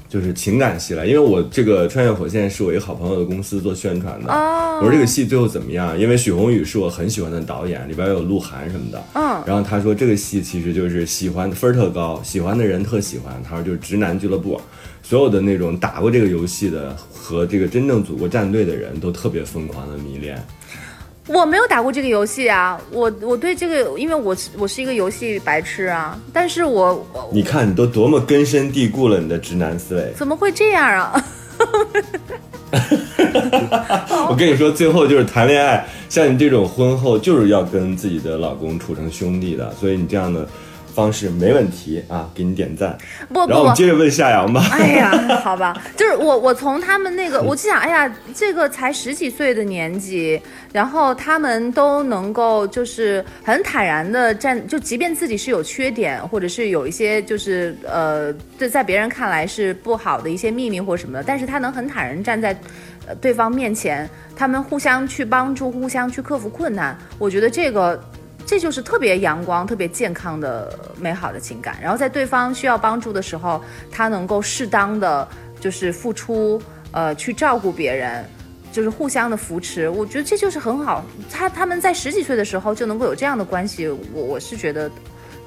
[0.09, 1.05] 就是情感戏来。
[1.05, 5.97] 因为我这个穿越火线是我一个好朋友的公司做宣传的，哦我说这个戏最后怎么样？
[5.97, 9.03] 因为许宏宇是我很喜欢的导演，里边有鹿晗什么的。
[9.13, 13.33] 嗯然后他说这个戏其实就是喜欢分儿特高，喜欢的人特喜欢。
[13.47, 14.59] 他说就是直男俱乐部，
[15.03, 20.43] 所有的那种打过这个游戏的和这个真正组过战队的人都特别疯狂的迷恋。
[21.27, 30.11] 我没有打过这个游戏啊，我我对这个，因为我是我是一个游戏白痴啊，但是我我你看你都多么根深蒂固了你的直男思维。
[30.17, 31.25] 怎么会这样啊？
[34.29, 40.45] 我跟你说，最后就是谈恋爱，像你这种婚后就是要跟自己的老公处成兄弟的，所以你这样的
[40.93, 42.97] 方式没问题啊，给你点赞。
[43.29, 44.63] 不不然后我们，接着问夏阳吧。
[44.71, 45.11] 哎呀，
[45.43, 62.55] 好吧，就是我我从他们那个，我就想，哎呀，这个才十几岁的年纪，然后他们都能够就是很坦然的站，就即便自己是有缺点，或者是有一些就是呃，这在别人看来是不好的一些秘密或什么的，但是他能很坦然站在。
[63.05, 68.01] 呃，对方面前，他们互相去帮助，互相去克服困难，我觉得这个
[68.45, 71.77] 这就是特别阳光、特别健康的美好的情感。
[71.81, 75.27] 然后在对方需要帮助的时候，他能够适当的
[75.59, 78.25] 就是付出，呃，去照顾别人，
[78.71, 79.87] 就是互相的扶持。
[79.89, 81.05] 我觉得这就是很好。
[81.31, 84.91] 他他们在十几岁的时候就能够有这样的关系，我我是觉得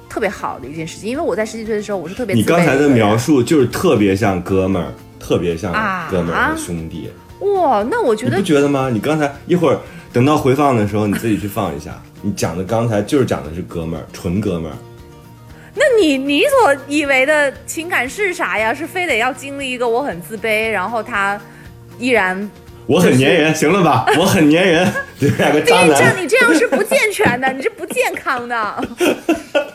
[0.09, 1.09] 特别好的一件事情。
[1.09, 7.09] 因为我在十几岁的时候，我是特别你刚才的描述就是特别像哥们儿，特别像啊哥们儿和兄弟，
[7.41, 8.89] 哇，那我觉你得不觉得吗？
[8.91, 9.79] 你刚才一会儿
[10.17, 11.91] 等到回放的时候，你自己去放一下。
[12.23, 14.75] 你讲的刚才就是讲的是哥们儿，纯哥们儿。
[15.75, 18.73] 那你你所以为的情感是啥呀？
[18.73, 21.39] 是非得要经历一个我很自卑，然后他
[21.99, 22.49] 依然
[22.87, 24.07] 我很粘人，行了吧？
[24.17, 26.19] 我很粘人， 你们两个渣男。
[26.19, 28.87] 你这样是不健全的，你是不健康的。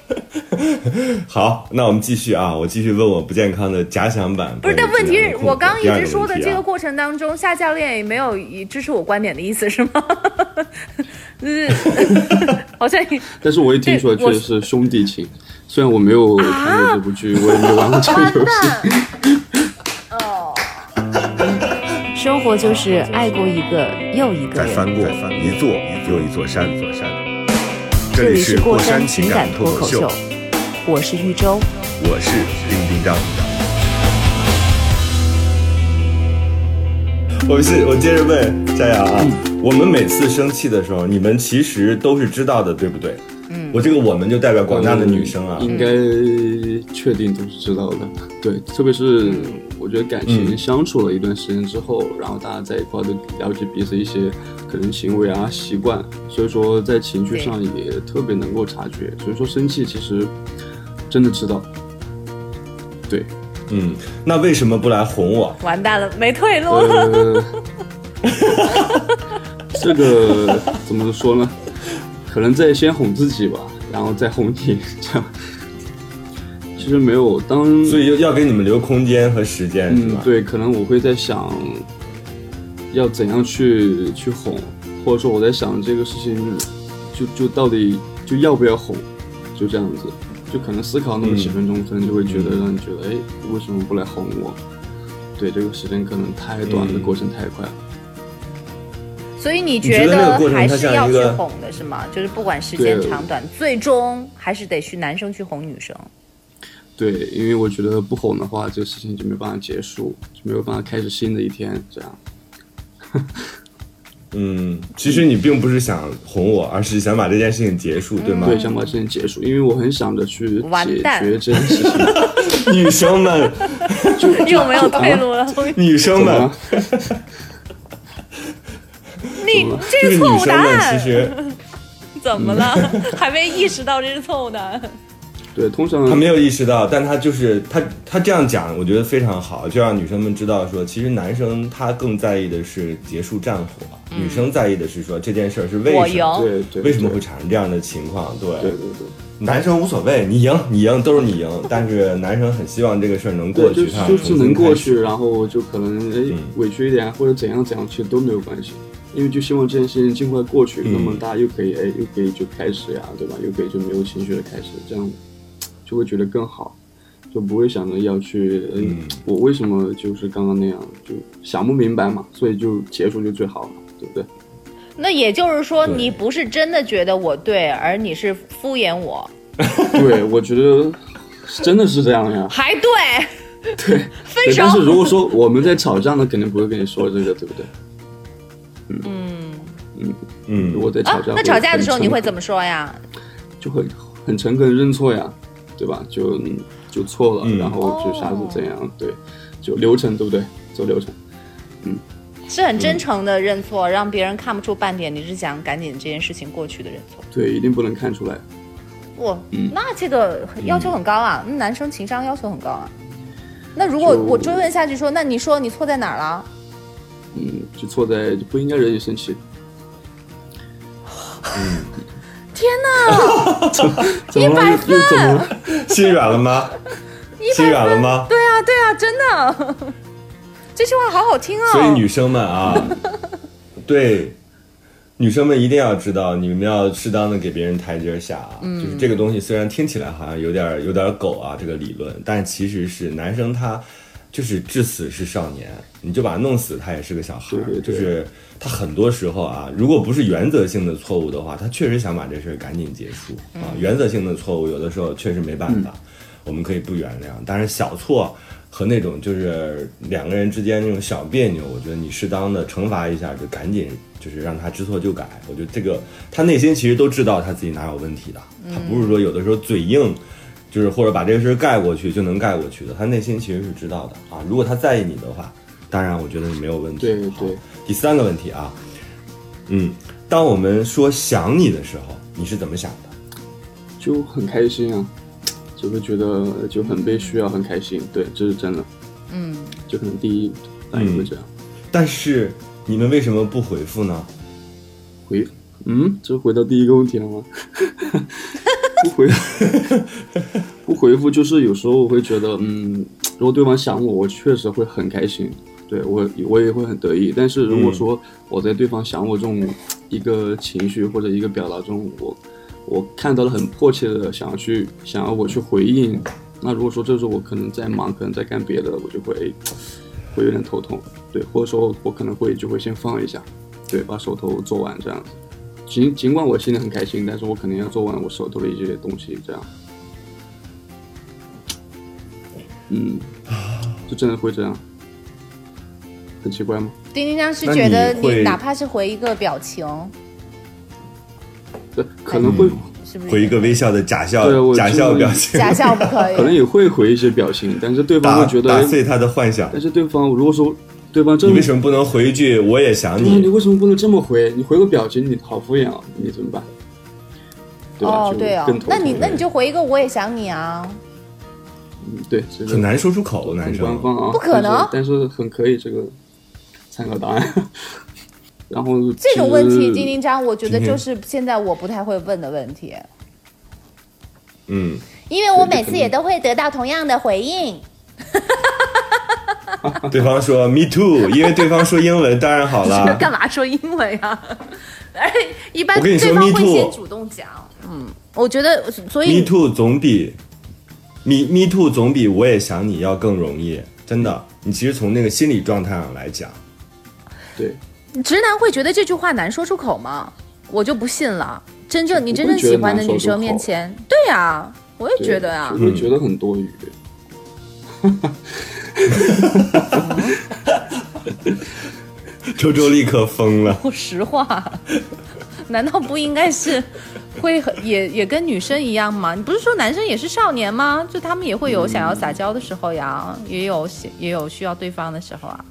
[1.26, 4.58] 好，那我们继续啊，我继续问我不健康的假想版。
[4.60, 10.04] 不是，但问题是我刚刚一直说的这个过过程当中，夏教练也没有以支持我观点的意思是吗？
[11.42, 11.68] 嗯
[12.78, 15.28] 好像也但是我也听出来确实是兄弟情，
[15.68, 18.46] 虽然我没有看过这部剧，我也没有玩过这个游戏。
[18.46, 18.80] 蛋。
[20.10, 20.54] 哦，
[22.16, 24.66] 生活就是爱过一个又一个人。
[24.68, 25.68] 再翻过一座
[26.08, 27.06] 又一座山，座山。
[28.14, 30.08] 这里是过山情情感脱口秀，
[30.84, 31.60] 我是玉州。
[32.02, 32.32] 我是
[32.68, 33.16] 丁丁张。
[37.48, 39.24] 我是我接着问佳瑶啊，
[39.62, 43.14] 我们每次生气的时候，你们其实都是知道的，对不对？
[43.50, 45.58] 嗯，我这个我们就代表广大的女生啊。
[45.60, 45.86] 应该
[46.92, 47.98] 确定都是知道的。
[48.42, 49.32] 对，特别是
[49.78, 54.18] 我觉得感情嗯相处了一段时间之后，然后大家在一块都了解彼此一些
[54.68, 59.12] 可能行为啊、习惯，所以说在情绪上也特别能够察觉。
[59.22, 60.26] 所以说生气其实
[61.12, 61.62] 真的知道。
[63.10, 63.22] 对，
[63.68, 63.94] 嗯，
[64.24, 65.54] 那为什么不来哄我？
[65.62, 67.10] 完蛋了，没退路了。
[67.12, 67.44] 呃，
[69.82, 71.46] 这个怎么说呢？
[72.32, 73.60] 可能在先哄自己吧，
[73.92, 75.24] 然后再哄你，这样。
[76.78, 81.52] 其实没有当，所以要给你们留空间和时间，是吧？，嗯对，可能我会在想，
[82.94, 84.56] 要怎样去去哄，
[85.04, 86.56] 或者说我在想这个事情，
[87.12, 88.96] 就就到底就要不要哄，
[89.54, 90.04] 就这样子，
[90.52, 93.16] 就可能思考那么几分钟，可能就会觉得让你觉得，哎，
[93.52, 94.54] 为什么不来哄我？
[95.38, 97.72] 对，这个时间可能太短了，嗯过程太快了。
[99.40, 102.06] 所以你觉觉得还是要去哄的是吗？
[102.14, 105.96] 就是不管时间长短，最终还是得去男生去哄女生。
[106.96, 111.82] 对，因为我觉得不哄的话，这个事情就没办法结束，就没有办法开始新的一天。
[111.90, 112.18] 这样，
[114.34, 118.46] 嗯，其实你并不是想哄我，而是想把这件事情结束，对吗？
[118.46, 122.72] 对，想把这件结束，因为我很想着去解决这件事情。
[122.72, 123.50] 女生们，
[124.48, 125.46] 又没有退路了。
[125.76, 126.50] 女生们
[129.44, 131.30] 你这就是是错误答女生们，其案，实
[132.22, 132.90] 怎么了？
[133.16, 134.80] 还没意识到这是错误答案。
[135.54, 143.86] 对，通常他没有意识到，但他就是他他这样讲，我觉得非常好，就让女生们知道说，其实男生他更在意的是结束战火，
[144.16, 148.36] 女生在意的是说这件事儿是为什么，对对，为什么会产生这样的情况？
[148.40, 149.06] 对，对对对。
[149.38, 158.70] 男生无所谓，你赢你赢都是你赢，但是男生很希望这个事儿能过，去，就他就是能过去，然然后就可能哎嗯委屈一点或者怎样怎样，其实都没有关系，
[159.16, 163.34] 因为就希望这件事情尽快过去，嗯那么大家又可以哎又可以就开始呀，对吧？
[163.44, 165.10] 又可以就没有情绪的开始，这样
[165.92, 166.74] 就会觉得更好，
[167.34, 174.24] 就不会想着要去嗯嗯我为什么就是刚刚那样，就想不明白嘛，所以就结束就最好了，对不对？
[174.96, 179.30] 那也就是说，你不是真的觉得我对，而你是敷衍我，
[179.92, 180.90] 对，我觉得
[181.62, 182.46] 真的是这样呀。
[182.48, 182.80] 还对。
[183.76, 184.82] 对， 分对，但是手。
[184.82, 187.66] 如果说我们在吵架呢，肯定不会跟你说这个，对不对？
[188.88, 189.52] 嗯
[189.98, 190.14] 嗯
[190.46, 190.80] 嗯。
[190.80, 192.18] 我在吵架，，啊那吵架的时候你会？
[192.22, 192.94] 怎么说呀？
[193.60, 193.84] 就会
[194.26, 195.32] 很诚恳认错呀，
[195.76, 196.04] 对吧？
[196.08, 196.40] 就
[196.90, 198.90] 就错了，嗯然后就啥子怎样？
[198.98, 199.14] 对，
[199.60, 200.42] 就流程对不对？
[200.74, 201.12] 走流程。
[201.84, 201.98] 嗯
[202.48, 207.24] 是很真诚的认错，让别人看不出半点你是想赶紧这件事情过去的认错。
[207.32, 208.36] 对，一定不能看出来。
[209.18, 212.90] 哇，嗯那这个要求很高啊，那男生情商要求很高啊。
[213.74, 216.44] 那如果我追问下去说，那你说你错在哪儿了？
[217.36, 219.34] 嗯，就错在就不应该惹你生气。
[222.62, 223.68] 天哪！
[223.74, 224.78] 怎么了？
[224.86, 225.48] 又又怎么了？
[225.88, 226.70] 心软了吗？
[227.56, 228.26] 心软了吗？
[228.28, 229.76] 对啊，对啊，真的，
[230.74, 231.64] 这句话好好听哦。
[231.72, 232.80] 所以女生们啊，
[233.84, 234.32] 对，
[235.16, 238.62] 女生们一定要知道，你们要适当的给别人台阶下啊。
[238.62, 243.80] 就是这个东西虽然听起来好像有点有点狗啊，这个理论，但其实是男生他
[244.32, 247.64] 就是至死是少年，你就把他弄死，他也是个小孩儿。
[247.64, 248.26] 对对对就是
[248.58, 253.70] 他很多时候啊，如果不是原则性的错误的话，他确实想把这事儿赶紧结束啊。
[253.78, 255.94] 原则性的错误有的时候确实没办法，
[256.44, 258.36] 我们可以不原谅，但是小错。
[258.74, 265.28] 和那种就是两个人之间那种小别扭，我觉得你适当的惩罚一下，就赶紧就是让他知错就改。
[265.46, 268.40] 我觉得这个他内心其实都知道他自己哪有问题的，
[268.72, 270.14] 他不是说有的时候嘴硬，
[270.72, 274.42] 就是或者把这个事儿盖过去就能盖过去的，他内心其实是知道的啊。
[274.48, 275.52] 如果他在意你的话，
[275.90, 277.00] 当然我觉得你没有问题。
[277.00, 278.72] 对对，第三个问题啊，
[279.68, 279.92] 嗯，
[280.30, 283.38] 当我们说想你的时候，你是怎么想的？
[284.00, 285.06] 就很开心啊，
[285.76, 288.00] 就会觉得就很被需要，很开心。
[288.10, 288.82] 对，这是真的。
[289.30, 289.54] 嗯，
[289.86, 290.50] 就可能第一
[290.90, 291.44] 反应会这样。
[291.90, 292.50] 但是
[292.86, 294.26] 你们为什么不回复呢？
[295.26, 295.46] 回，
[295.84, 297.44] 嗯，这回到第一个问题了吗？
[299.02, 299.28] 不回，
[300.86, 303.04] 不回复，就是有时候我会觉得，嗯，
[303.38, 305.50] 如果对方想我，我确实会很开心，
[305.88, 307.32] 对我我也会很得意。
[307.36, 309.66] 但是如果说我在对方想我这种
[310.08, 312.36] 一个情绪或者一个表达中，我
[312.86, 316.20] 我看到了很迫切的想要去想要我去回应，
[316.60, 319.52] 那如果说这时候我可能在忙，可能在干别的，我就会
[320.36, 321.00] 会有点头痛，
[321.32, 323.42] 对，或者说我可能会就会先放一下，
[323.88, 325.30] 对，把手头做完这样子。
[325.92, 329.62] 尽尽管我心里很开心，但是我肯定要做完我手头的一些东西，这样。
[332.88, 333.18] 嗯，
[334.08, 334.74] 就真的会这样，
[336.42, 336.90] 很奇怪吗？
[337.12, 339.86] 丁丁张是觉得你哪怕是回一个表情，
[341.94, 342.70] 对，可能会、
[343.04, 346.36] 是不是回一个微笑的假笑假笑表情，假笑不可以？
[346.36, 349.68] 可能也会回一些表情，但是对方打会觉得，哎打碎他的幻想。
[349.70, 350.74] 但是对方如果说
[351.12, 354.50] 对吧这你为，什么不能回一句“我也想你你为什么不能这么回？
[354.56, 356.62] 你回个表情，你好敷衍啊，你怎么办？
[357.98, 358.12] 对吧？
[358.12, 360.88] 哦对哦，那你那你就回一个我也想你啊，
[362.06, 366.02] 嗯对，这”，个很难说出口，男生官方啊，不可能但是但是很可以这个
[366.90, 367.54] 参考答案。
[368.70, 372.94] 然后这种问题，丁丁章，我觉得就是现在我不太会问的问题，
[374.68, 374.96] 嗯，
[375.28, 377.78] 因为我每次也都会得到同样的回应。
[380.10, 383.14] 对方说 “me too”， 因为对方说英文，当然好了。
[383.18, 384.38] 干嘛说英文呀？
[385.14, 387.46] 而 且一般对方会先主动讲，
[387.88, 390.34] 嗯，我觉得所以 Me too 总比
[391.24, 394.44] Me Me too 总比我也想你要更容易，真的。
[394.64, 396.48] 你其实从那个心理状态上来讲，
[397.56, 397.74] 对，
[398.22, 400.32] 直男会觉得这句话难说出口吗？
[400.70, 401.62] 我就不信了。
[401.88, 405.84] 真正你真正喜欢的女生面前，对呀、我也觉得啊就。
[405.84, 406.66] 会觉得很多余。
[412.56, 413.76] 周周立刻疯了。
[413.82, 414.72] 说实话，
[415.68, 416.82] 难道不应该是
[417.40, 419.34] 会很也也跟女生一样吗？
[419.34, 421.06] 你不是说男生也是少年吗？
[421.10, 423.88] 就他们也会有想要撒娇的时候呀，也有
[424.18, 425.64] 也有需要对方的时候啊。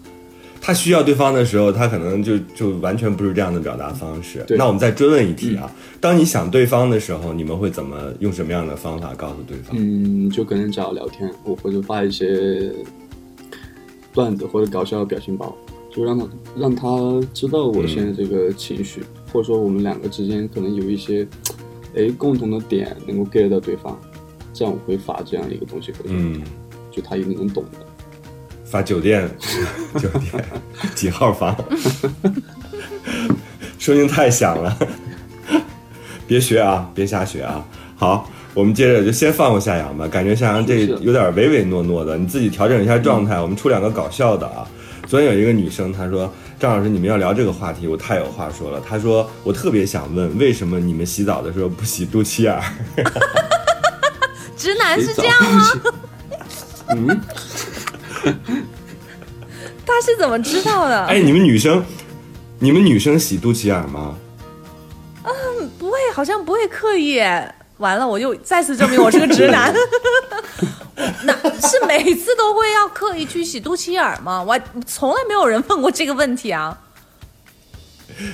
[0.63, 4.45] 他需要对方的时候，他可能就就完全不是这样的表达方式。
[4.49, 9.75] 那我们再追问一题啊，当你想对方的时候，你们会怎么用什么样的方法告诉对方？
[9.75, 12.71] 嗯，就跟人找聊天，我或者发一些
[14.13, 15.55] 段子或者搞笑的表情包，
[15.89, 16.87] 就让他让他
[17.33, 21.27] 知道我现在这个情绪，或者说我们两个之间可能有一些
[21.95, 23.97] 哎共同的点能够 get 到对方，
[24.53, 26.41] 这样我会发这样一个东西嗯，
[26.91, 27.79] 就他一定能懂的。
[28.63, 29.29] 发酒店，
[29.99, 30.43] 酒店
[30.95, 31.55] 几号房？
[33.77, 34.77] 声音太响了，
[36.25, 37.65] 别学啊，别瞎学啊。
[37.95, 43.39] 好，我们接着就先放过夏阳吧，感觉夏阳这有点唯唯诺诺的，你自己调整一下状态。
[43.39, 44.67] 我们出两个搞笑的啊。
[45.07, 52.61] 昨天有一个女生，她说：“张老师，你们要聊这个话题，我太有话说了。”她说：“我特别想问，为什么你们洗澡的时候不洗肚脐眼儿？”
[54.55, 55.65] 直男是这样样吗？
[56.89, 57.21] 嗯，
[59.85, 61.05] 他是怎么知道的？
[61.05, 61.83] 哎，你们女生，
[62.59, 64.15] 你们女生洗肚脐眼吗？
[65.23, 65.69] 嗯？
[65.79, 67.19] 不会，好像不会刻意。
[67.81, 69.73] 完了，我又再次证明我是个直男。
[71.25, 74.41] 那是每次都会要刻意去洗肚脐眼儿吗？
[74.41, 76.77] 我还从来没有人问过这个问题啊。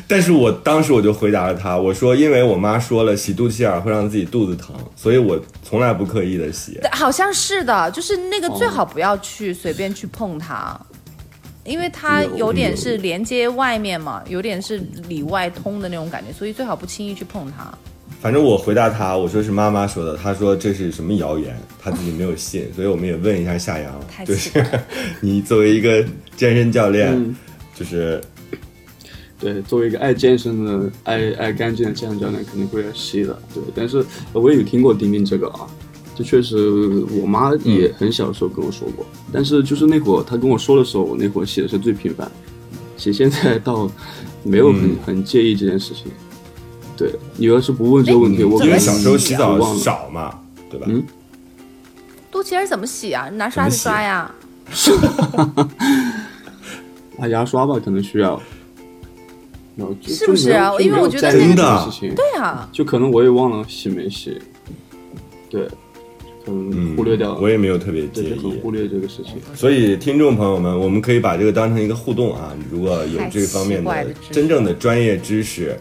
[0.05, 6.77] 但是我当时我就回答了他，我说因为我妈说了洗肚脐眼儿会让自己肚子疼，所以我从来不刻意的洗。
[6.91, 10.77] 好像是的，就是那个哦最好不要去随便去碰它，
[11.63, 14.77] 因为它有有点是连接外面嘛，有点是
[15.07, 17.71] 里外通的那种感觉，所以最好不轻易去碰它。
[18.19, 24.51] 反正我回答他，我说是妈妈说的，他说这是什么谣言，他自己没有信，所以我们也问一下夏阳太，就是
[25.21, 26.03] 你作为一个
[26.35, 27.35] 健身教练，嗯
[27.75, 28.19] 就是
[29.39, 33.39] 对，作为一个爱健身的、爱爱干净的健身教练，肯定会要吸的。
[33.53, 34.03] 对，但是
[34.33, 35.67] 我也有听过丁丁这个啊，
[36.15, 36.57] 这确实
[37.21, 42.29] 我妈也很小的时候跟我说过，但是就是那会儿她跟我说的时候，我那会儿吸的是最频繁，
[42.97, 43.89] 其实现在倒
[44.43, 46.05] 没有很、嗯很介意这件事情。
[46.97, 49.57] 对你要是不问这个问题，我因为小时候洗澡。
[49.75, 50.39] 少嘛，
[50.69, 50.87] 对吧？
[50.89, 51.03] 嗯
[52.31, 53.29] 肚脐眼怎么洗啊？
[53.29, 54.29] 拿刷子刷呀？
[57.17, 58.41] 拿牙刷吧，可能需要。
[60.01, 64.41] 是不是啊因为我觉得就没有那个在意这件事情，对啊、就可能我也忘了洗没洗，
[65.51, 65.67] 对，
[66.43, 67.39] 可能嗯，忽略掉了。
[67.39, 68.59] 我也没有特别介意。
[68.63, 69.33] 忽略这个事情。
[69.53, 72.53] 所以，听众朋友们，我们可以把这个当成一个互动啊。
[72.71, 75.79] 如果有这方面的真正的专业知识，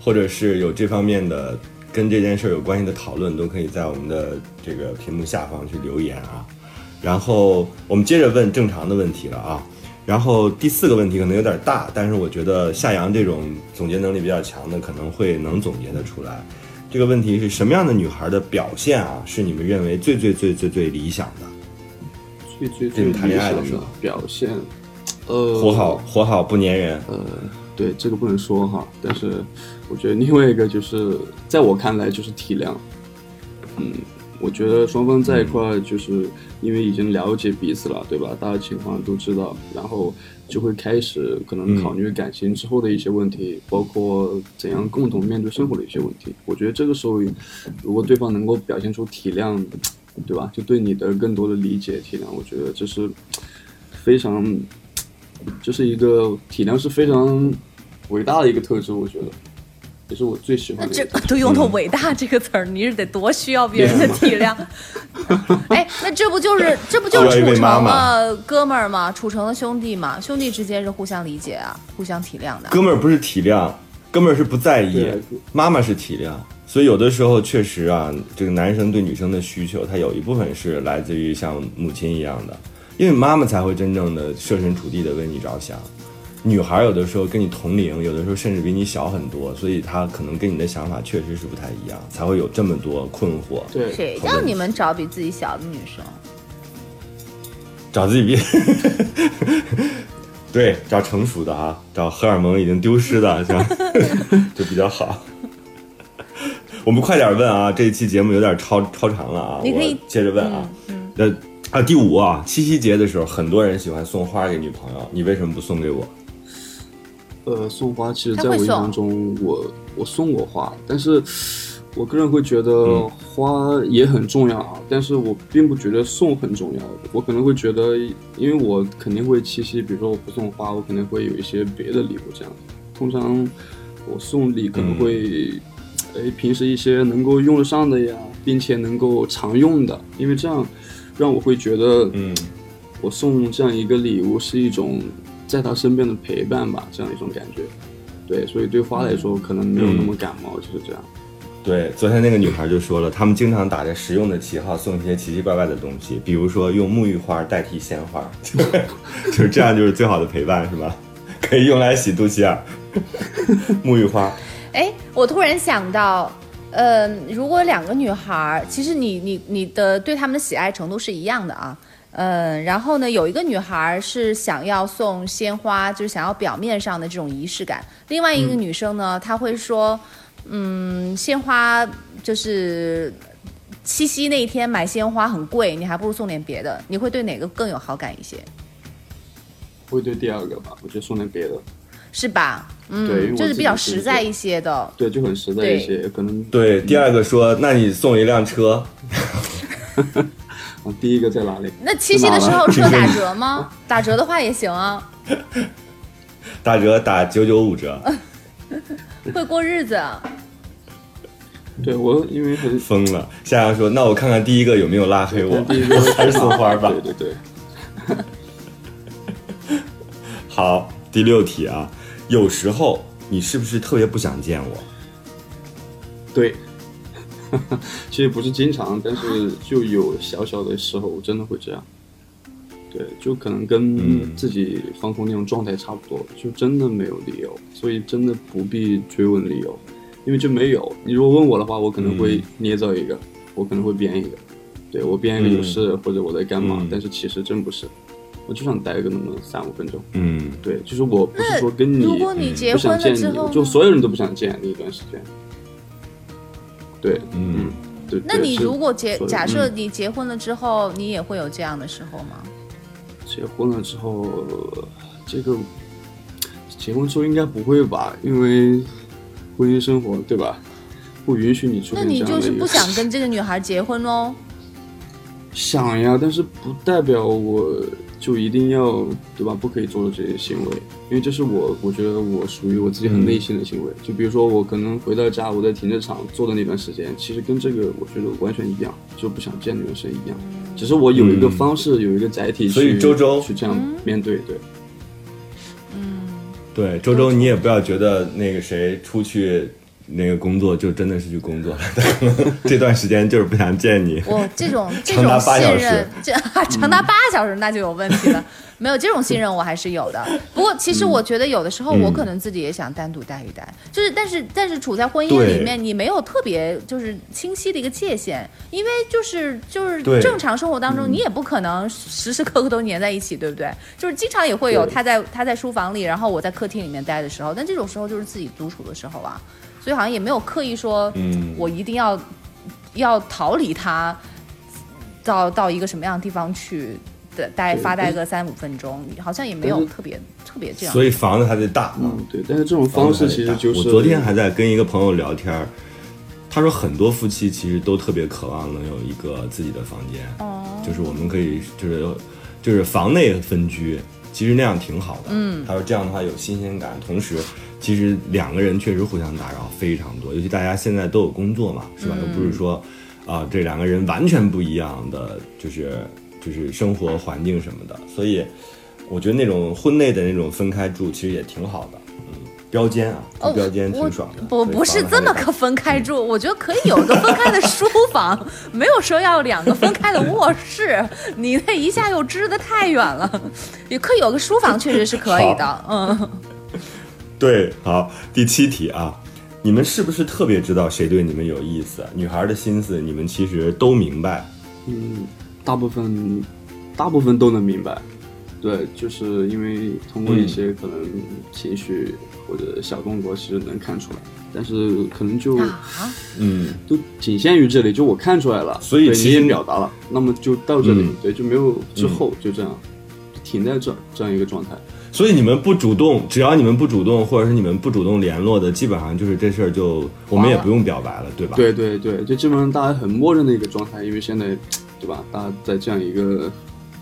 [0.00, 1.58] 或者是有这方面的
[1.92, 6.46] 跟这件事儿有关系的讨论，都可以在我们的这个屏幕下方去留言啊。
[7.02, 9.62] 然后我们接着问正常的问题了啊。
[10.06, 16.44] 然后第四个问题可能有点大，但是我觉得夏阳这种总结能力比较强的，可能会能总结得出来。
[16.90, 21.46] 这个问题是什么样的女孩的表现啊，是你们认为最最最最最理想的？
[22.58, 24.50] 最最最谈恋爱的时候表现，
[25.28, 27.24] 呃，活好活好不粘人，呃，
[27.76, 29.44] 对，这个不能说哈，但是
[29.90, 31.18] 我觉得另外一个就是，
[31.48, 32.72] 在我看来就是体谅。
[33.76, 33.92] 嗯，
[34.40, 36.28] 我觉得双方在一块儿，就是
[36.60, 38.36] 因为已经了解彼此了，对吧？
[38.38, 40.14] 大家情况都知道，然后
[40.48, 46.34] 就会开始可能考虑感情之后的一些问题，包括怎样共同面对生活的一些问题。
[46.44, 47.20] 我觉得这个时候，
[47.82, 49.60] 如果对方能够表现出体谅，
[50.26, 50.50] 对吧？
[50.52, 53.10] 就对你的更多的理解体谅，我觉得这是
[53.90, 54.44] 非常，
[55.62, 57.52] 这是一个体谅是非常
[58.10, 59.26] 伟大的一个特质，我觉得，
[60.10, 61.04] 也是我最喜欢的一这。
[61.26, 64.54] 都用到“伟大”这个词儿，你是得多需要别人的体谅。
[65.70, 69.12] 哎，那这不就是这不就需要一位处成妈妈了哥们儿吗？
[69.12, 70.20] 处成了兄弟嘛？
[70.20, 72.68] 兄弟之间是互相理解啊，互相体谅的。
[72.70, 73.70] 哥们儿不是体谅，
[74.10, 75.06] 哥们儿是不在意，
[75.52, 76.32] 妈妈是体谅。
[76.66, 82.56] 所以有的时候确实啊，这个男生对女生的需求，他有一部分是来自于像母亲一样的，
[82.96, 85.78] 因为妈妈才会真正的设身处地的为你着想。
[86.42, 93.62] 女孩有的时候跟你同龄，有的时候甚至比你小很多，所以她可能跟你的想法确实是不太一样，才会有这么多困惑。
[93.72, 96.02] 对，谁让你们找比自己小的女生？
[97.92, 98.38] 找自己比，
[100.52, 103.66] 对，找成熟的啊，找荷尔蒙已经丢失的，这样
[104.54, 105.22] 就比较好。
[106.84, 110.66] 我们快点问啊，这一期节目有点超超长了啊，你可以我接着问啊。
[111.14, 111.28] 那
[111.70, 116.08] 啊，第五啊，七夕节的时候，很多人喜欢送花给女朋友，你为什么不送给我？
[117.50, 121.22] 呃，送花其实在我印象中，我我送过花，但是
[121.96, 126.82] 我个人会觉得嗯花也很重要啊，但是我并不觉得送很重要。
[127.12, 127.96] 我可能会觉得，
[128.36, 132.52] 因为我肯定会七夕，比如说我不送花，我可能会有一些别的礼物这样。
[132.94, 133.48] 通常
[134.06, 135.52] 我送礼可能会，
[136.14, 140.64] 哎、平时一些能够用得上的呀，并且能够常用的，因为这样
[141.18, 142.34] 让我会觉得，嗯，
[143.00, 145.00] 我送这样一个礼物是一种
[145.50, 147.62] 在他身边的陪伴吧，这样一种感觉。
[148.26, 151.02] 对，所以对花来说可能没有那么感冒，就是这样。
[151.64, 158.62] 对，昨天那个女孩就说了，他们经常打着实用的旗号送一些奇奇怪怪的东西，比如说用沐浴花代替鲜花， 就
[159.32, 160.94] 是这样，就是最好的陪伴，是吧？
[161.42, 162.62] 可以用来洗肚脐眼儿，
[163.84, 164.32] 沐浴花。
[164.72, 166.30] 哎，我突然想到，
[166.70, 171.76] 呃，如果两个女孩儿，其实你你你的对她们的喜爱程度是一样的啊。
[172.12, 179.98] 嗯，然后呢，有一个女孩是想要送鲜花，就是想要表面上的这种仪式感；另外一个女生呢，她会说，
[180.46, 181.88] 嗯，鲜花
[182.22, 183.12] 就是
[183.84, 186.82] 七夕那一天买鲜花很贵，你还不如送点别的。
[186.88, 188.36] 你会对哪个更有好感一些？
[189.88, 191.54] 会对第二个吧，我觉得送点别的，
[192.12, 192.68] 是吧？
[192.88, 194.92] 嗯，对就是比较实在一些的。
[194.96, 198.84] 对，就很实在一些，可能对，第二个说，那你送一辆车，
[200.84, 201.70] 啊，第一个在哪里？
[201.82, 203.68] 那七夕的时候 车打折吗？
[203.86, 205.10] 打折的话也行啊，
[206.62, 208.00] 打折打九九五折，
[209.34, 209.94] 会过日子。
[209.94, 210.22] 啊
[211.82, 213.26] 对我因为很疯了。
[213.42, 217.12] 夏阳说，那我看看第一个有没有拉黑我，第一个还是送花吧对。
[217.14, 217.34] 对
[218.08, 218.16] 对，
[220.46, 221.90] 好，第六题啊，
[222.28, 224.76] 有时候你是不是特别不想见我？
[226.34, 226.54] 对，
[228.10, 231.82] 其实不是经常，但是就有小小的时候真的会这样。
[232.92, 239.78] 对，就可能嗯跟自己放空那种状态差不多，就真的没有理由，所以真的不必追问理由，
[240.26, 240.92] 因为就没有。
[241.04, 243.16] 你如果问我的话，我可能会捏造一个，
[243.54, 244.30] 我可能会编一个，
[244.90, 247.86] 对我编一个有事、或者我在干嘛，嗯但是其实真不是，
[248.48, 250.02] 我就想待个那么三五分钟。
[250.14, 255.22] 嗯，对，就是我不是说跟你如果你结不想婚了见你，之后，就所有人都不想见你一段时间。
[257.00, 257.70] 对，嗯，
[258.08, 258.20] 对。
[258.20, 262.42] 对那你如果结假设嗯你结婚了之后，你也会有这样的时候吗？
[263.26, 264.26] 结婚了之后，
[265.26, 265.56] 这个
[266.76, 268.16] 结婚之后应该不会吧？
[268.22, 268.82] 因为
[269.56, 270.58] 婚姻生活对吧，
[271.24, 274.34] 不允许你出那现这你就是不 想跟这个女孩结婚喽？
[275.52, 277.82] 想呀，但是不代表我
[278.20, 279.04] 就一定要
[279.36, 279.56] 对吧？
[279.58, 280.76] 不可以做的这些行为，
[281.10, 283.90] 因为这是我我觉得我属于我自己很内心的行为。
[284.02, 290.38] 就比如说我可能回到家，我在停车场坐的那段时间，其实跟这个我觉得完全一样，就不想见那个人一样。
[290.76, 294.56] 只是我有一个嗯方式，有一个载体去，所以周周去这样面对，对。
[295.94, 296.20] 嗯
[296.74, 299.68] 对，周周你也不要觉得那个谁出去
[300.12, 301.80] 那个工作就真的是去工作了，
[302.64, 304.22] 这段时间就是不想见你。
[304.26, 306.32] 我这种 这种八小时信任，这
[306.70, 308.44] 长达八小时那就有问题了。
[308.82, 310.26] 没有这种信任我还是有的。
[310.54, 323.70] 不过其实我觉得有的时候我可能自己也想单独待一待，就是但是但是处在婚姻里面，你没有特别就是清晰的一个界限，因为就是就是正常生活当中你也不可能时时刻刻都黏在一起，对不对？
[323.98, 329.38] 就是经常也会有他在他在书房里，然后我在客厅里面待的时候，但这种时候就是自己独处的时候啊，
[329.80, 332.20] 所以好像也没有刻意说，嗯我一定要
[332.94, 334.16] 要逃离他，
[335.24, 336.96] 到到一个什么样的地方去
[337.36, 340.92] 的待发呆个三五分钟，好像也没有特别特别这样。
[340.92, 341.94] 所以房子还得大。
[342.00, 345.66] 嗯，对，但是这种方式其实就是我昨天还在跟一个朋友聊天儿，
[346.50, 352.06] 他说很多夫妻其实都特别渴望能有一个自己的房间，哦，就是我们可以就是
[352.60, 354.00] 就是房内分居，
[354.32, 355.28] 其实那样挺好的。
[355.28, 357.36] 嗯，他说这样的话有新鲜感，同时
[357.80, 362.16] 其实两个人确实互相打扰非常多，尤其大家现在都有工作嘛，是吧？
[362.20, 362.82] 又不是说
[363.26, 365.98] 啊、这两个人完全不一样的，就是
[366.44, 368.44] 就是生活环境什么的，所以
[369.08, 371.98] 我觉得那种婚内的那种分开住其实也挺好的。
[372.08, 372.38] 嗯，
[372.70, 374.42] 标间啊，住标间挺爽的。
[374.42, 381.04] 不不是这么个分开住，我觉得可以有个分开的书房，没有说要两个分开的卧室，
[381.36, 383.40] 你那一下又支得太远了。
[383.88, 386.30] 也可以有个书房，确实是可以的，嗯。
[387.40, 389.18] 对，好，第七题啊，
[389.62, 392.04] 你们是不是特别知道谁对你们有意思？
[392.14, 394.46] 女孩的心思你们其实都明白。
[394.86, 395.26] 嗯，
[395.64, 396.44] 大部分
[396.94, 397.98] 大部分都能明白。
[398.60, 400.92] 对，就是因为通过一些可能
[401.50, 402.14] 情绪
[402.46, 404.18] 或者小动作，其实能看出来。
[404.52, 405.80] 但是可能就啊，
[406.38, 412.78] 嗯，都仅限于这里，就我看出来了，所以其实对你也表达了，那么就到这里，嗯对，就没有之后，就这样
[413.42, 414.70] 停在这这样一个状态。
[415.12, 424.46] 所以你们不主动，只要你们不主动，或者是你们不主动联络的，基本上就是这事儿就我们也不用表白了，对吧？，对对对，就基本上大家很默认的一个状态，因为现在，
[425.00, 425.24] 对吧？
[425.32, 426.50] 大家在这样一个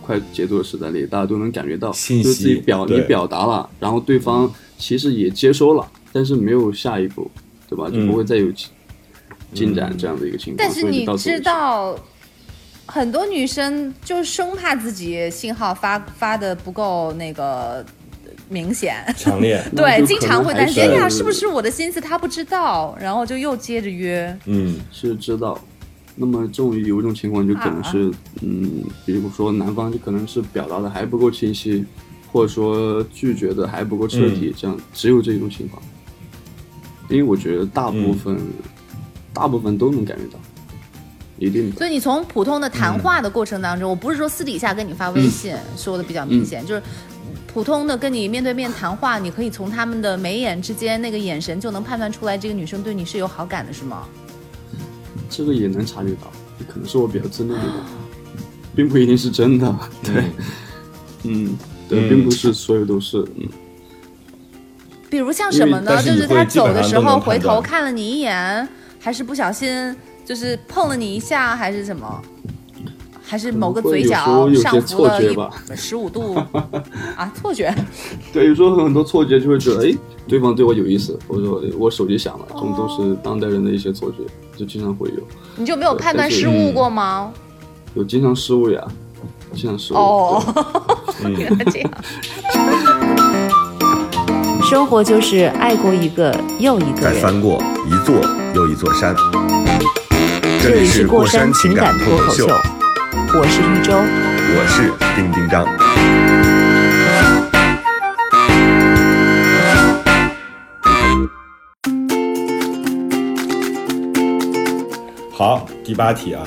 [0.00, 7.30] 快节奏的时代里，大家都能感觉到，信息就是自己表你表达了，然后对方其实也接收了，但是没有下一步，
[7.68, 7.90] 对吧？
[7.90, 8.68] 就不会再有进
[9.52, 10.66] 进展这样的一个情况。
[10.66, 11.94] 但是你知道，
[12.86, 17.84] 很多女生就生怕自己信号发发的不够那个
[18.48, 18.96] 明显。
[19.16, 24.36] 强烈， 对，经常会担心，哎呀，是是不是我的心思他不知道，然后就又接着约。
[24.46, 25.58] 嗯，是知道。
[26.20, 28.10] 那么这种有一种情况就可能啊是，
[28.42, 31.84] 嗯，比如说男方就可能是表达的还不够清晰，
[32.32, 35.80] 或者说拒绝的还不够彻底，这样只有这种情况。
[37.08, 38.36] 因为我觉得大部分、
[39.32, 40.38] 大部分都能感觉到，
[41.38, 41.72] 一定。
[41.72, 46.82] 所以你从普通的谈话的过程当中，我不是说私底下跟你发微信、说的比较明显，就是
[47.52, 54.06] 普通的跟你面对面谈话，你可以从他们的眉眼之间那个眼神就能判断出来，这个女生对你是有好感的，是吗？
[55.30, 56.30] 这个也能察觉到，
[56.68, 57.74] 可能是我比较自恋一点，
[58.76, 59.78] 并不一定是真的。
[60.02, 60.24] 对，
[61.24, 61.56] 嗯，
[61.88, 63.48] 对，嗯并不是所有都是，嗯，
[65.10, 66.00] 比如像什么呢？
[66.02, 68.68] 就是他走的时候回头看了你一眼，
[69.00, 72.22] 还是不小心就是碰了你一下，还是什么？
[73.30, 76.34] 还是某个嘴角候有些上浮了一错觉吧十五度
[77.14, 77.30] 啊？
[77.34, 77.74] 错觉？
[78.32, 79.94] 对，有时候很多错觉就会觉得，哎，
[80.26, 84.24] 对方对我有意思，或者说哎我手机响了，这种都是当代人的一些错觉，
[84.56, 85.22] 就经常会有，
[85.56, 87.30] 你就没有判断失误过吗？
[87.92, 88.82] 有经常失误呀，
[89.52, 89.96] 经常失误。
[89.98, 90.42] 哦，
[91.22, 91.90] 嗯 原来这样。
[94.62, 97.02] 生活就是爱过一个又一个人。
[97.02, 98.14] 再翻过一座
[98.54, 99.14] 又一座山。
[100.62, 102.46] 这里是过山山情感脱口秀，
[103.34, 103.92] 我是玉州。
[104.54, 105.66] 我是丁丁张。
[115.32, 116.46] 好，第八题啊，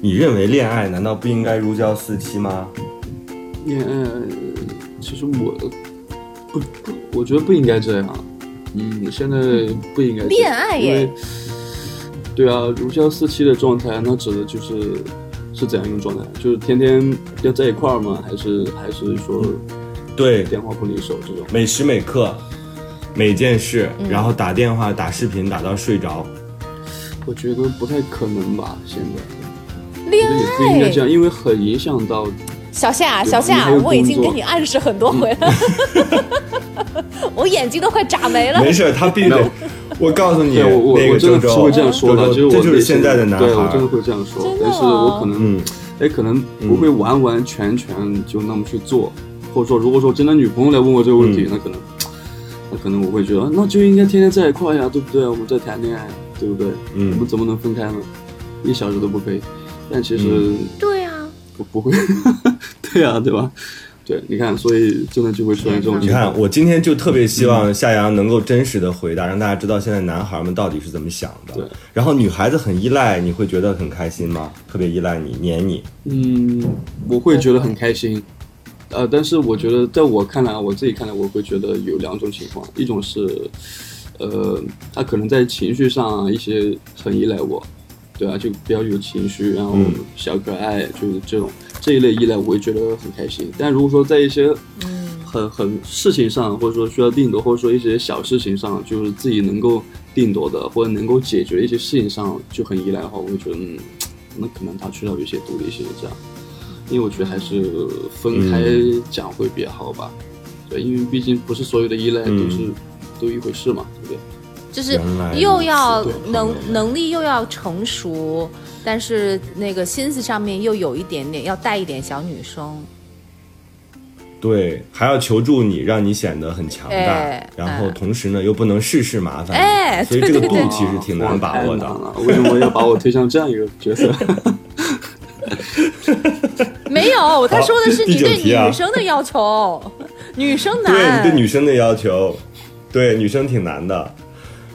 [0.00, 2.68] 你认为恋爱难道不应该如胶似漆吗？
[3.64, 4.06] 恋爱，
[5.00, 5.52] 其实我
[6.52, 8.24] 不不，我觉得不应该这样。
[8.74, 9.38] 嗯，现在
[9.94, 11.10] 不应该恋爱耶因为
[12.34, 15.02] 对啊，如胶似漆的状态，那指的就是
[15.56, 16.24] 是怎样一种状态？
[16.38, 18.22] 就是天天要在一块儿吗？
[18.22, 19.42] 还是还是说
[20.14, 21.46] 对，电话不离手这种？
[21.50, 22.34] 每时每刻，
[23.14, 26.26] 每件事，嗯然后打电话、打视频打到睡着。
[27.24, 28.76] 我觉得不太可能吧。
[28.84, 32.26] 现在恋我觉得也不应该这，样，因为很影响到
[32.76, 35.52] 小夏，小夏我已经工作跟你暗示很多回了，
[37.34, 38.60] 我眼睛都快眨没了。
[38.60, 39.50] 没事，他必须得。
[39.98, 43.86] 我告诉你，我我我真的是会这样说的，这就是现在的男孩对我真的。
[43.86, 45.60] 会这样说，但是我可能嗯，
[46.00, 47.88] 哎，可能不会完完全全
[48.26, 49.10] 就那么去做，
[49.54, 51.78] 或者说，如果说真的女朋友来问我这个问题，嗯那可能
[52.70, 55.26] 那可能我会觉得，那就应该天天在一块呀，对不对？
[55.26, 56.06] 我们在谈恋爱，
[56.38, 56.68] 对不对？
[56.94, 57.94] 嗯我们怎么能分开呢？
[58.64, 59.40] 一小时都不可以。
[59.88, 60.95] 但其实嗯对啊，
[61.56, 61.92] 不不会，
[62.92, 63.50] 对呀、对吧？
[64.04, 66.06] 对，你看，所以真的就会出现这种你。
[66.06, 71.54] 看，我今天就特别希望夏阳能够真实的回答，让大家知道现在男孩们到底是怎么想的。
[71.54, 74.52] 对，然后女孩子很依赖，你会觉得很开心吗？
[74.68, 75.82] 特别依赖你，黏你。
[76.04, 76.62] 嗯，
[77.08, 78.22] 我会觉得很开心。
[78.90, 83.28] 呃，但是我觉得，在我看来，我自己看来，我会觉得有两种情况，一种是，
[84.20, 84.62] 呃，
[84.94, 87.60] 他可能在情绪上一些很依赖我，
[88.18, 91.50] 对啊，就比较有情绪，然后嗯小可爱，就是这种
[91.80, 93.50] 这一类依赖，我会觉得很开心。
[93.58, 94.52] 但如果说在一些
[95.24, 99.82] 很很事情上，或者说需要定夺，或者说一些小事情上，就是自己能够
[100.14, 103.76] 定夺的，或者能够解决一些事情上就很依赖的话，我会觉得，嗯，
[104.38, 106.16] 那可能他需要有一些独立性这样。
[106.88, 108.64] 因为我觉得还是分开
[109.10, 110.08] 讲会比较好吧。
[110.70, 112.70] 对，因为毕竟不是所有的依赖都是、
[113.20, 114.18] 都一回事嘛，对不对？
[114.76, 115.00] 就是
[115.34, 118.46] 又要能能力又要成熟，
[118.84, 122.84] 但是那个心思上面又有一点点要带一点小女生。
[124.38, 131.90] 对，还要求助你，让你显得很强大，哎然后同时呢又不能事事麻烦，哎所以这个度其实挺难把握的。
[132.26, 134.12] 为什么要把我推向这样一个角色？
[136.90, 139.82] 没有，他说的是你对女生的要求，
[140.34, 141.22] 女生难对，你。
[141.30, 142.36] 对女生的要求，
[142.92, 144.14] 对女生挺难的。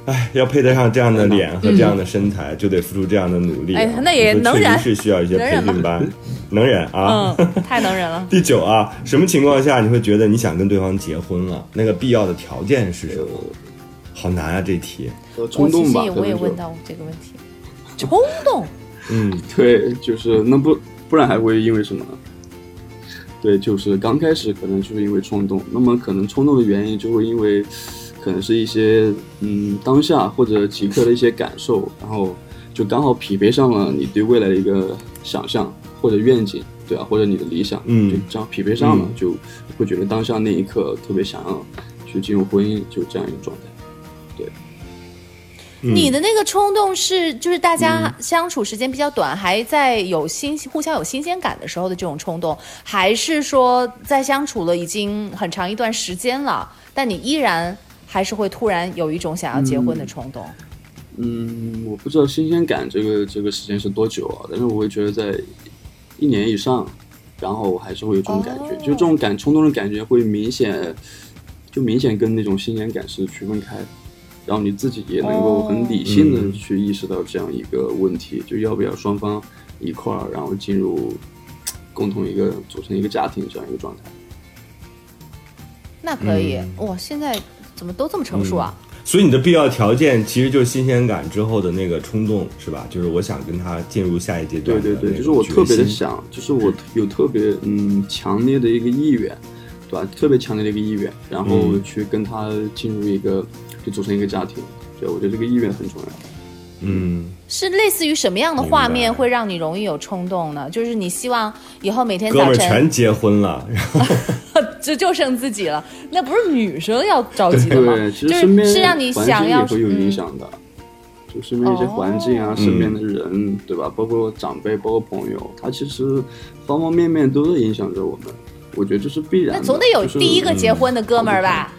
[0.06, 3.82] 哎，要配得上这样的脸和这样的身材，就得付出这样的努力啊。
[3.82, 6.08] 哎那也能忍确实是需要一些培训班，
[6.50, 7.36] 能忍啊。
[7.38, 8.26] 嗯，太能忍了。
[8.30, 11.64] 第九啊，什么情况下你会觉得你想跟对方结婚了？
[11.74, 13.28] 那个必要的条件是什么？
[14.14, 15.10] 好难啊，这题。
[15.50, 17.34] 冲动吧，我也问到这个问题，
[17.98, 18.66] 冲动。
[19.10, 20.78] 嗯，对，就是那不
[21.10, 22.12] 不然还会因为什么呢？
[23.42, 27.64] 对，就是刚开始可能就是因为冲动，那么可能冲动的原因就会因为
[28.24, 32.36] 可能是一些嗯当下或者即刻的一些感受，然后
[32.74, 39.36] 就刚好匹配上了你对未来的一个想象或者愿景，对啊，或者你的理想，嗯就这样匹配上了，嗯就
[39.78, 41.66] 会觉得当下那一刻特别想要
[42.06, 43.64] 去进入婚姻，就这样一个状态。
[44.38, 44.48] 对
[45.84, 57.76] 你的那个冲动是，就是大家相处时间比较短，还在有新互相有新鲜感的时候的这种冲动，还是说在相处了已经很长一段时间了，但你依然
[58.14, 60.46] 还是会突然有一种想要结婚的冲动？
[61.16, 65.40] 嗯，我不知道新鲜感这个这个时间是多久啊，但是我会觉得在
[66.20, 66.86] 一年以上，
[67.40, 70.94] 然后还是会有这种感觉，哦就这种感冲动的感觉会明显，
[71.72, 73.86] 就明显跟那种新鲜感是区分开的。
[74.46, 79.42] 然后你自己也能够很理性的嗯去意识到这样一个问题，就要不要双方
[79.80, 81.14] 一块儿，然后进入
[81.94, 84.12] 共同一个组成一个家庭这样一个状态。
[86.02, 87.40] 那可以，嗯哇，现在
[87.82, 88.72] 怎么都这么成熟啊？
[89.04, 92.86] 所以你的必要条件其实就是新鲜感之后的那个冲动，是吧？
[92.92, 94.80] 就是我想跟他进入下一阶段。
[94.80, 99.36] 对对对，就是我特别的想，就是我有特别嗯强烈的一个意愿，
[99.90, 100.08] 对吧？
[100.16, 103.44] 特别强烈的一个意愿，然后嗯去跟他进入一个，
[103.84, 104.64] 就组成一个家庭。
[105.00, 106.08] 对，我觉得这个意愿很重要。
[106.82, 110.70] 嗯，是类似于什么样的画面会让你容易有冲动呢？
[110.72, 111.52] 就是你希望
[111.82, 114.06] 以后每天哥们儿早晨全结婚了，然
[114.54, 117.94] 后就就剩自己了，那不是女生要着急的吗？
[117.96, 120.50] 对，其就实身边是是让你环想要境也会有影嗯响的，
[121.34, 123.92] 就身边一些环境啊，嗯身边的人，对吧？
[123.96, 126.24] 包括长辈，包括朋友，他其实
[126.66, 128.34] 方方面面都在影响着我们。
[128.76, 129.60] 我觉得这是必然的。
[129.60, 131.74] 那总得有第一个结婚的哥们儿吧？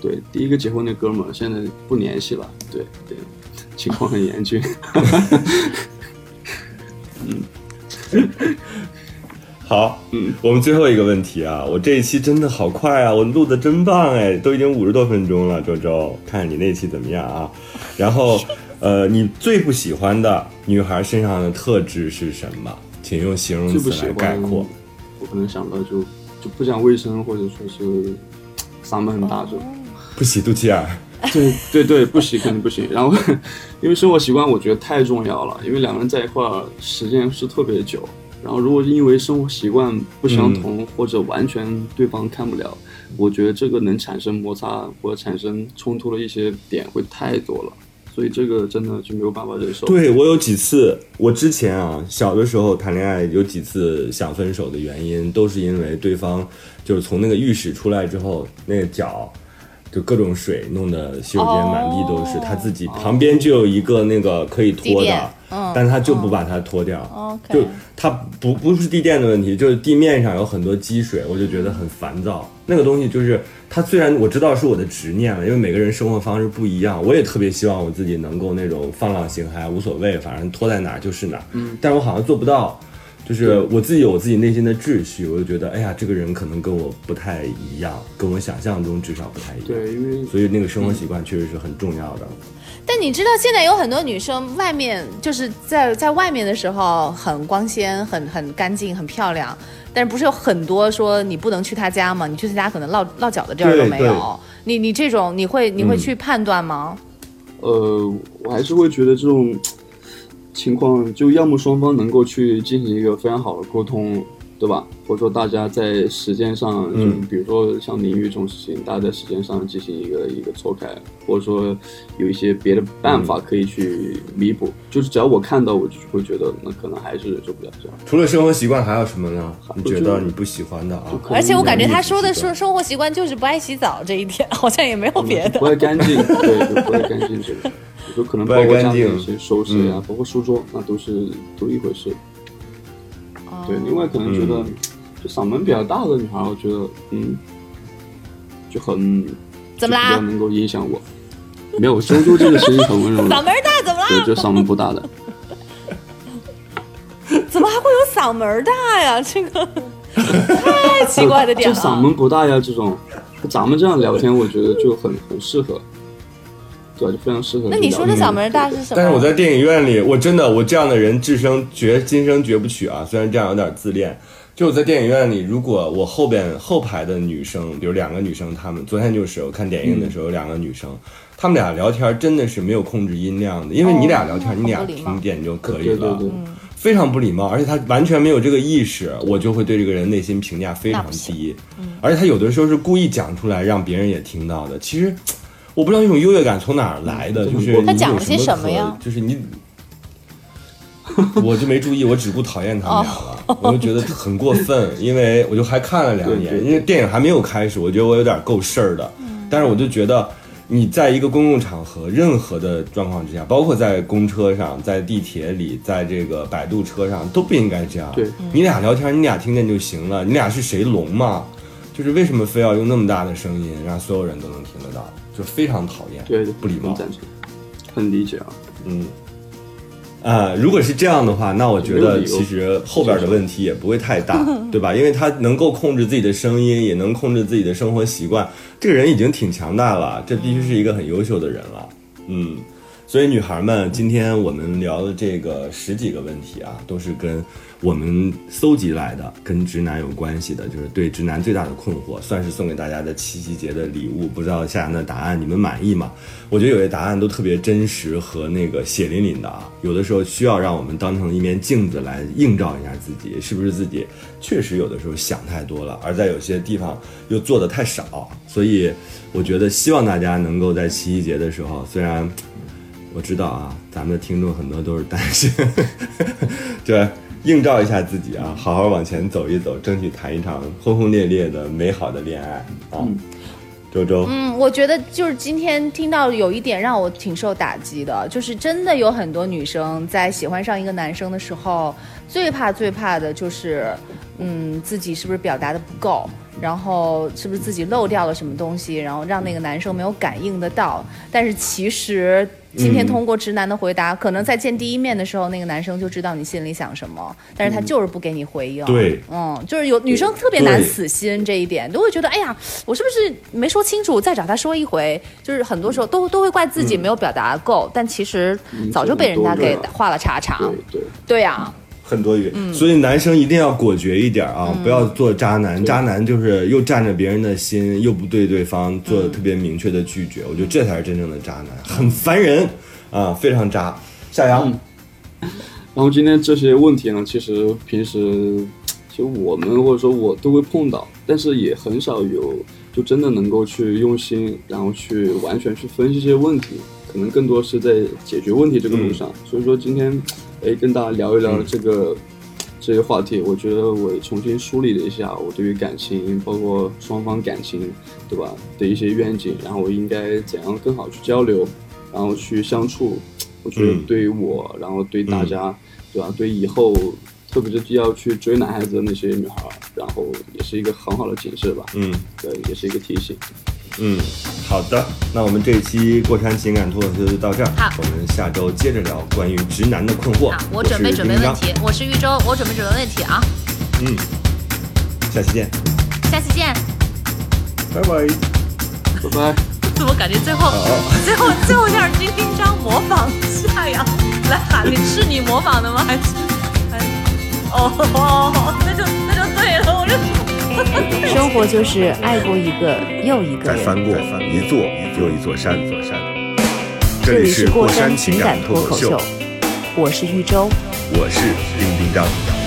[0.00, 3.18] 对，第一个结婚的哥们儿现在不联系了，对对，
[3.80, 4.62] 情况很严峻。
[7.26, 7.42] 嗯
[9.66, 17.50] 好，嗯，我们最后一个问题啊，我这一期真的好快啊，我录的真棒哎，都已经五十多分钟了，周周，看你那期怎么样啊？
[17.96, 18.40] 然后，
[18.80, 22.76] 呃，你最不喜欢的女孩身上的特质是什么？
[23.02, 24.66] 请用形容词来概括。，
[25.20, 26.02] 我可能想到就
[26.42, 28.12] 就不讲卫生，或者说是
[28.84, 29.52] 嗓门很大就。
[30.16, 30.98] 不洗肚脐眼儿，
[31.32, 32.88] 对对对，不行肯定不行。
[32.90, 33.16] 然后，
[33.80, 38.08] 因为生活习惯我觉得太重要了，因为两个人在一块儿时间是特别久。
[38.42, 42.76] 然后，如果因为生活习惯不相同，或者完全对方看不了，
[43.16, 47.72] 我觉得这个能产生摩擦或者产生冲突的一些点会太多了。
[48.12, 49.86] 所以这个真的就没有办法忍受。
[49.86, 56.46] 对我有几次，我之前啊小的时候谈恋爱有几次想分手的原因，都是因为对方
[56.84, 59.32] 就是从那个浴室出来之后，那个脚
[59.92, 65.72] 就各种水弄得洗手间满地都是，哦他自己旁边就有一个那个可以拖的，嗯。
[65.74, 67.00] 但他就不把它拖掉。
[67.48, 67.62] 就
[67.96, 68.08] 他
[68.40, 72.48] 不不是地垫的问题，就是地面上有很多积水，我就觉得很烦躁。
[72.66, 82.78] 那个东西就是它虽然我知道是我的执念了，因为每个人生活方式不一样，我也特别希望我自己能够那种放浪形骸，无所谓，反正拖在哪儿就是哪儿，嗯，但是我好像做不到。
[83.30, 89.66] 就是我自己有我自己内心的秩序，我就觉得，哎呀，这个人可能跟我不太一样，跟我想象中至少不太一样。
[89.68, 92.26] 对，因为所以那个生活习惯确实是很重要的。
[92.84, 99.56] 但你知道现在有很多女生外面就是在在外面的时候很光鲜、很很干净、很漂亮，
[99.94, 102.26] 但是不是有很多说你不能去她家吗？
[102.26, 104.40] 你去她家可能落落脚的地儿都没有。
[104.64, 106.98] 你你这种你会你会嗯去判断吗？
[107.60, 108.12] 呃，
[108.42, 109.56] 我还是会觉得这种
[110.52, 114.24] 情况，就要么双方能够去进行一个非常好的沟通，
[114.58, 114.86] 对吧？
[115.06, 120.86] 或者说大家在时间上，嗯就比如说像淋浴这种事情，大家在时间上进行一个一个错开，
[121.26, 121.76] 或者说
[122.18, 124.70] 有一些别的办法可以去弥补。
[124.90, 127.98] 就是只要我看到，我就会觉得那可能还是做不了这样。
[128.06, 129.52] 除了生活习惯，还有什么呢？
[129.74, 131.18] 你觉得你不喜欢的啊？
[131.30, 135.66] 而且我感觉他说的是生生活习惯就是不爱洗澡这一点，好像也没有别的不。
[135.66, 137.70] 爱干净，对，就不爱干净这个，
[138.10, 142.10] 有时候可能包括家里爱干净一些收拾呀、嗯包括书桌，那都是都一回事。
[143.48, 144.74] 哦对，另外可能觉得，嗯
[145.22, 147.36] 就嗓门比较大的女孩，我觉得，嗯，
[148.68, 149.24] 就很
[149.78, 151.00] 怎么啦比较能够影响我。
[151.78, 155.08] 没有，周周这个声音很温柔， 嗓门大怎么对，就嗓门不大的。
[157.48, 159.22] 怎么还会有嗓门大呀？
[159.22, 159.68] 这个
[160.14, 161.74] 太奇怪的点了。
[161.74, 162.96] 就嗓门不大呀，这种，
[163.48, 165.80] 咱们这样聊天，我觉得就很很适合。
[167.08, 167.68] 对非常适合。
[167.70, 168.96] 那你说这嗓门大是什么？
[168.96, 173.06] 但是我在电影院里，我真的我这样的人至生绝今生绝不娶啊！
[173.08, 174.18] 虽然这样有点自恋，
[174.54, 180.90] 就我在电影院里，如果我后边后排的女生，比如两个女生，她们昨天就是我看电影的时候，有两个女生，
[181.36, 186.28] 她们俩聊天真的是没有控制音量的，因为你俩聊天，哦你俩听见就可以对对了，对，
[186.76, 191.54] 非常不礼貌，而且她完全没有这个意识，我就会对这个人内心评价非常低，
[192.00, 195.14] 而且她有的时候是故意讲出来让别人也听到的，其实。
[195.74, 199.38] 我不知道那种优越感从哪儿来的，就是她你有讲了些什么呀就是你，
[201.42, 209.12] 我就没注意，我只顾讨厌他们俩了， 我就觉得很过分，因为我就还看了两眼，因为电影还没有开始，我觉得我有点够事儿的，
[209.48, 210.28] 但是我就觉得。
[210.72, 218.12] 你在一个公共场合，任何的状况之下，包括在公车上、在地铁里、在这个摆渡车上，都不应该这样。
[218.14, 220.24] 对你俩聊天，你俩听见就行了。
[220.24, 221.44] 你俩是谁聋吗？
[221.92, 225.12] 就是为什么非要用那么大的声音，让所有人都能听得到？
[225.40, 227.08] 就非常讨厌，对，不礼貌很。
[227.94, 228.46] 很理解啊。
[228.84, 229.06] 嗯，
[230.22, 234.94] 啊、如果是这样的话，那我觉得其实后边的问题也不会太大， 对吧？
[234.94, 238.46] 因为他能够控制自己的声音，也能控制自己的生活习惯，
[238.78, 241.88] 这个人已经挺强大了，这必须是一个很优秀的人了。
[242.28, 242.58] 嗯，
[243.06, 247.44] 所以女孩们，今天我们聊的这个十几个问题啊，都是跟
[247.82, 254.28] 我们搜集来的，跟直男有关系的，就是对直男最大的困惑，算是送给大家的七夕节的礼物。
[254.28, 256.12] 不知道夏阳的答案你们满意吗？
[256.50, 264.06] 我觉得有些答案都特别真实和那个血淋淋的啊，有的时候需要让我们当成一面镜子来映照一下自己，是不是自己
[264.42, 268.30] 确实有的时候想太多了，而在有些地方又做的太少。
[268.46, 268.92] 所以
[269.32, 272.28] 我觉得希望大家能够在七夕节的时候，虽然
[273.14, 275.50] 我知道啊，咱们的听众很多都是单身，
[276.84, 277.08] 对，
[277.44, 283.06] 映照一下自己啊，好好往前走一走，争取谈一场轰轰烈烈的美好的恋爱啊。
[283.92, 291.92] 周周，嗯，我觉得就是今天听到有一点让我挺受打击的，就是真的有很多女生在喜欢上一个男生的时候，
[292.30, 293.92] 最怕最怕的就是，
[294.38, 301.04] 嗯，自己是不是表达的不够，然后是不是自己漏掉了什么东西，然后让那个男生没有感应得到。
[301.32, 308.84] 但是其实今天嗯通过直男的回答，可能在见第一面的时候，那个男生就知道你心里想什么，但是他就是不给你回应。
[308.84, 312.56] 对嗯，就是有女生特别难死心这一点，都会觉得，哎呀，
[312.86, 315.20] 我是不是没说清楚，再找他说一回？
[315.42, 318.56] 就是很多时候都都会怪自己没有表达够，但其实
[318.92, 320.58] 早就被人家给画了叉叉。
[320.58, 321.72] 对对，对呀、
[322.10, 325.84] 很多余，所以男生一定要果决一点啊，不要做渣男。
[325.84, 330.42] 渣男就是又占着别人的心，又不对对方做特别明确的拒绝。
[330.50, 332.68] 我觉得这才是真正的渣男，很烦人
[333.12, 333.96] 啊，非常渣。
[334.32, 334.68] 夏阳，
[335.40, 338.58] 然后今天这些问题呢，其实平时
[339.08, 342.56] 其实我们或者说我都会碰到，但是也很少有
[342.92, 346.74] 就真的能够去用心，然后去完全去分析这些问题，
[347.12, 349.32] 可能更多是在解决问题这个路上。
[349.48, 350.20] 所以说今天，
[350.62, 352.16] 哎，跟大家聊一聊这个
[352.80, 357.92] 这些话题，我觉得我重新梳理了一下我对于感情，包括双方感情，
[358.28, 361.66] 对吧的一些愿景，然后我应该怎样更好去交流，
[362.12, 363.18] 然后去相处。
[363.62, 365.74] 我觉得嗯对于我，然后对大家，
[366.12, 366.32] 对吧？
[366.36, 366.94] 对以后，
[367.50, 371.84] 特别是要去追男孩子的那些女孩，然后也是一个很好的警示吧。
[371.94, 373.36] 嗯对，也是一个提醒。
[373.98, 374.18] 嗯，
[374.68, 380.50] 好的，那我们这一期过山情感脱口秀就到这儿，好我们下周接着聊关于直男的困惑。
[380.50, 383.40] 啊，我准备准备问题，我是玉州，我准备准备问题啊，
[384.00, 384.16] 嗯，
[385.32, 385.70] 下期见，
[386.30, 386.74] 下期见。
[387.92, 388.26] 拜拜。
[389.22, 389.54] 拜拜。
[390.00, 390.72] 怎么感觉最后
[391.26, 394.02] 最后最后像是丁丁章模仿夏阳
[394.48, 396.02] 来喊你，是你模仿的吗？
[396.06, 396.20] 还是
[396.90, 397.04] 还是
[397.70, 399.04] 哦哦， 那就
[401.32, 403.76] 生活就是爱过一个又一个人。
[403.78, 404.78] 再翻过一座
[405.18, 406.18] 又一座山，座山。
[407.22, 409.24] 这这里里是是过山情情感感脱口秀脱口秀，，
[409.96, 410.68] 我是玉州。
[411.12, 411.40] 我是
[411.78, 412.59] 丁丁张。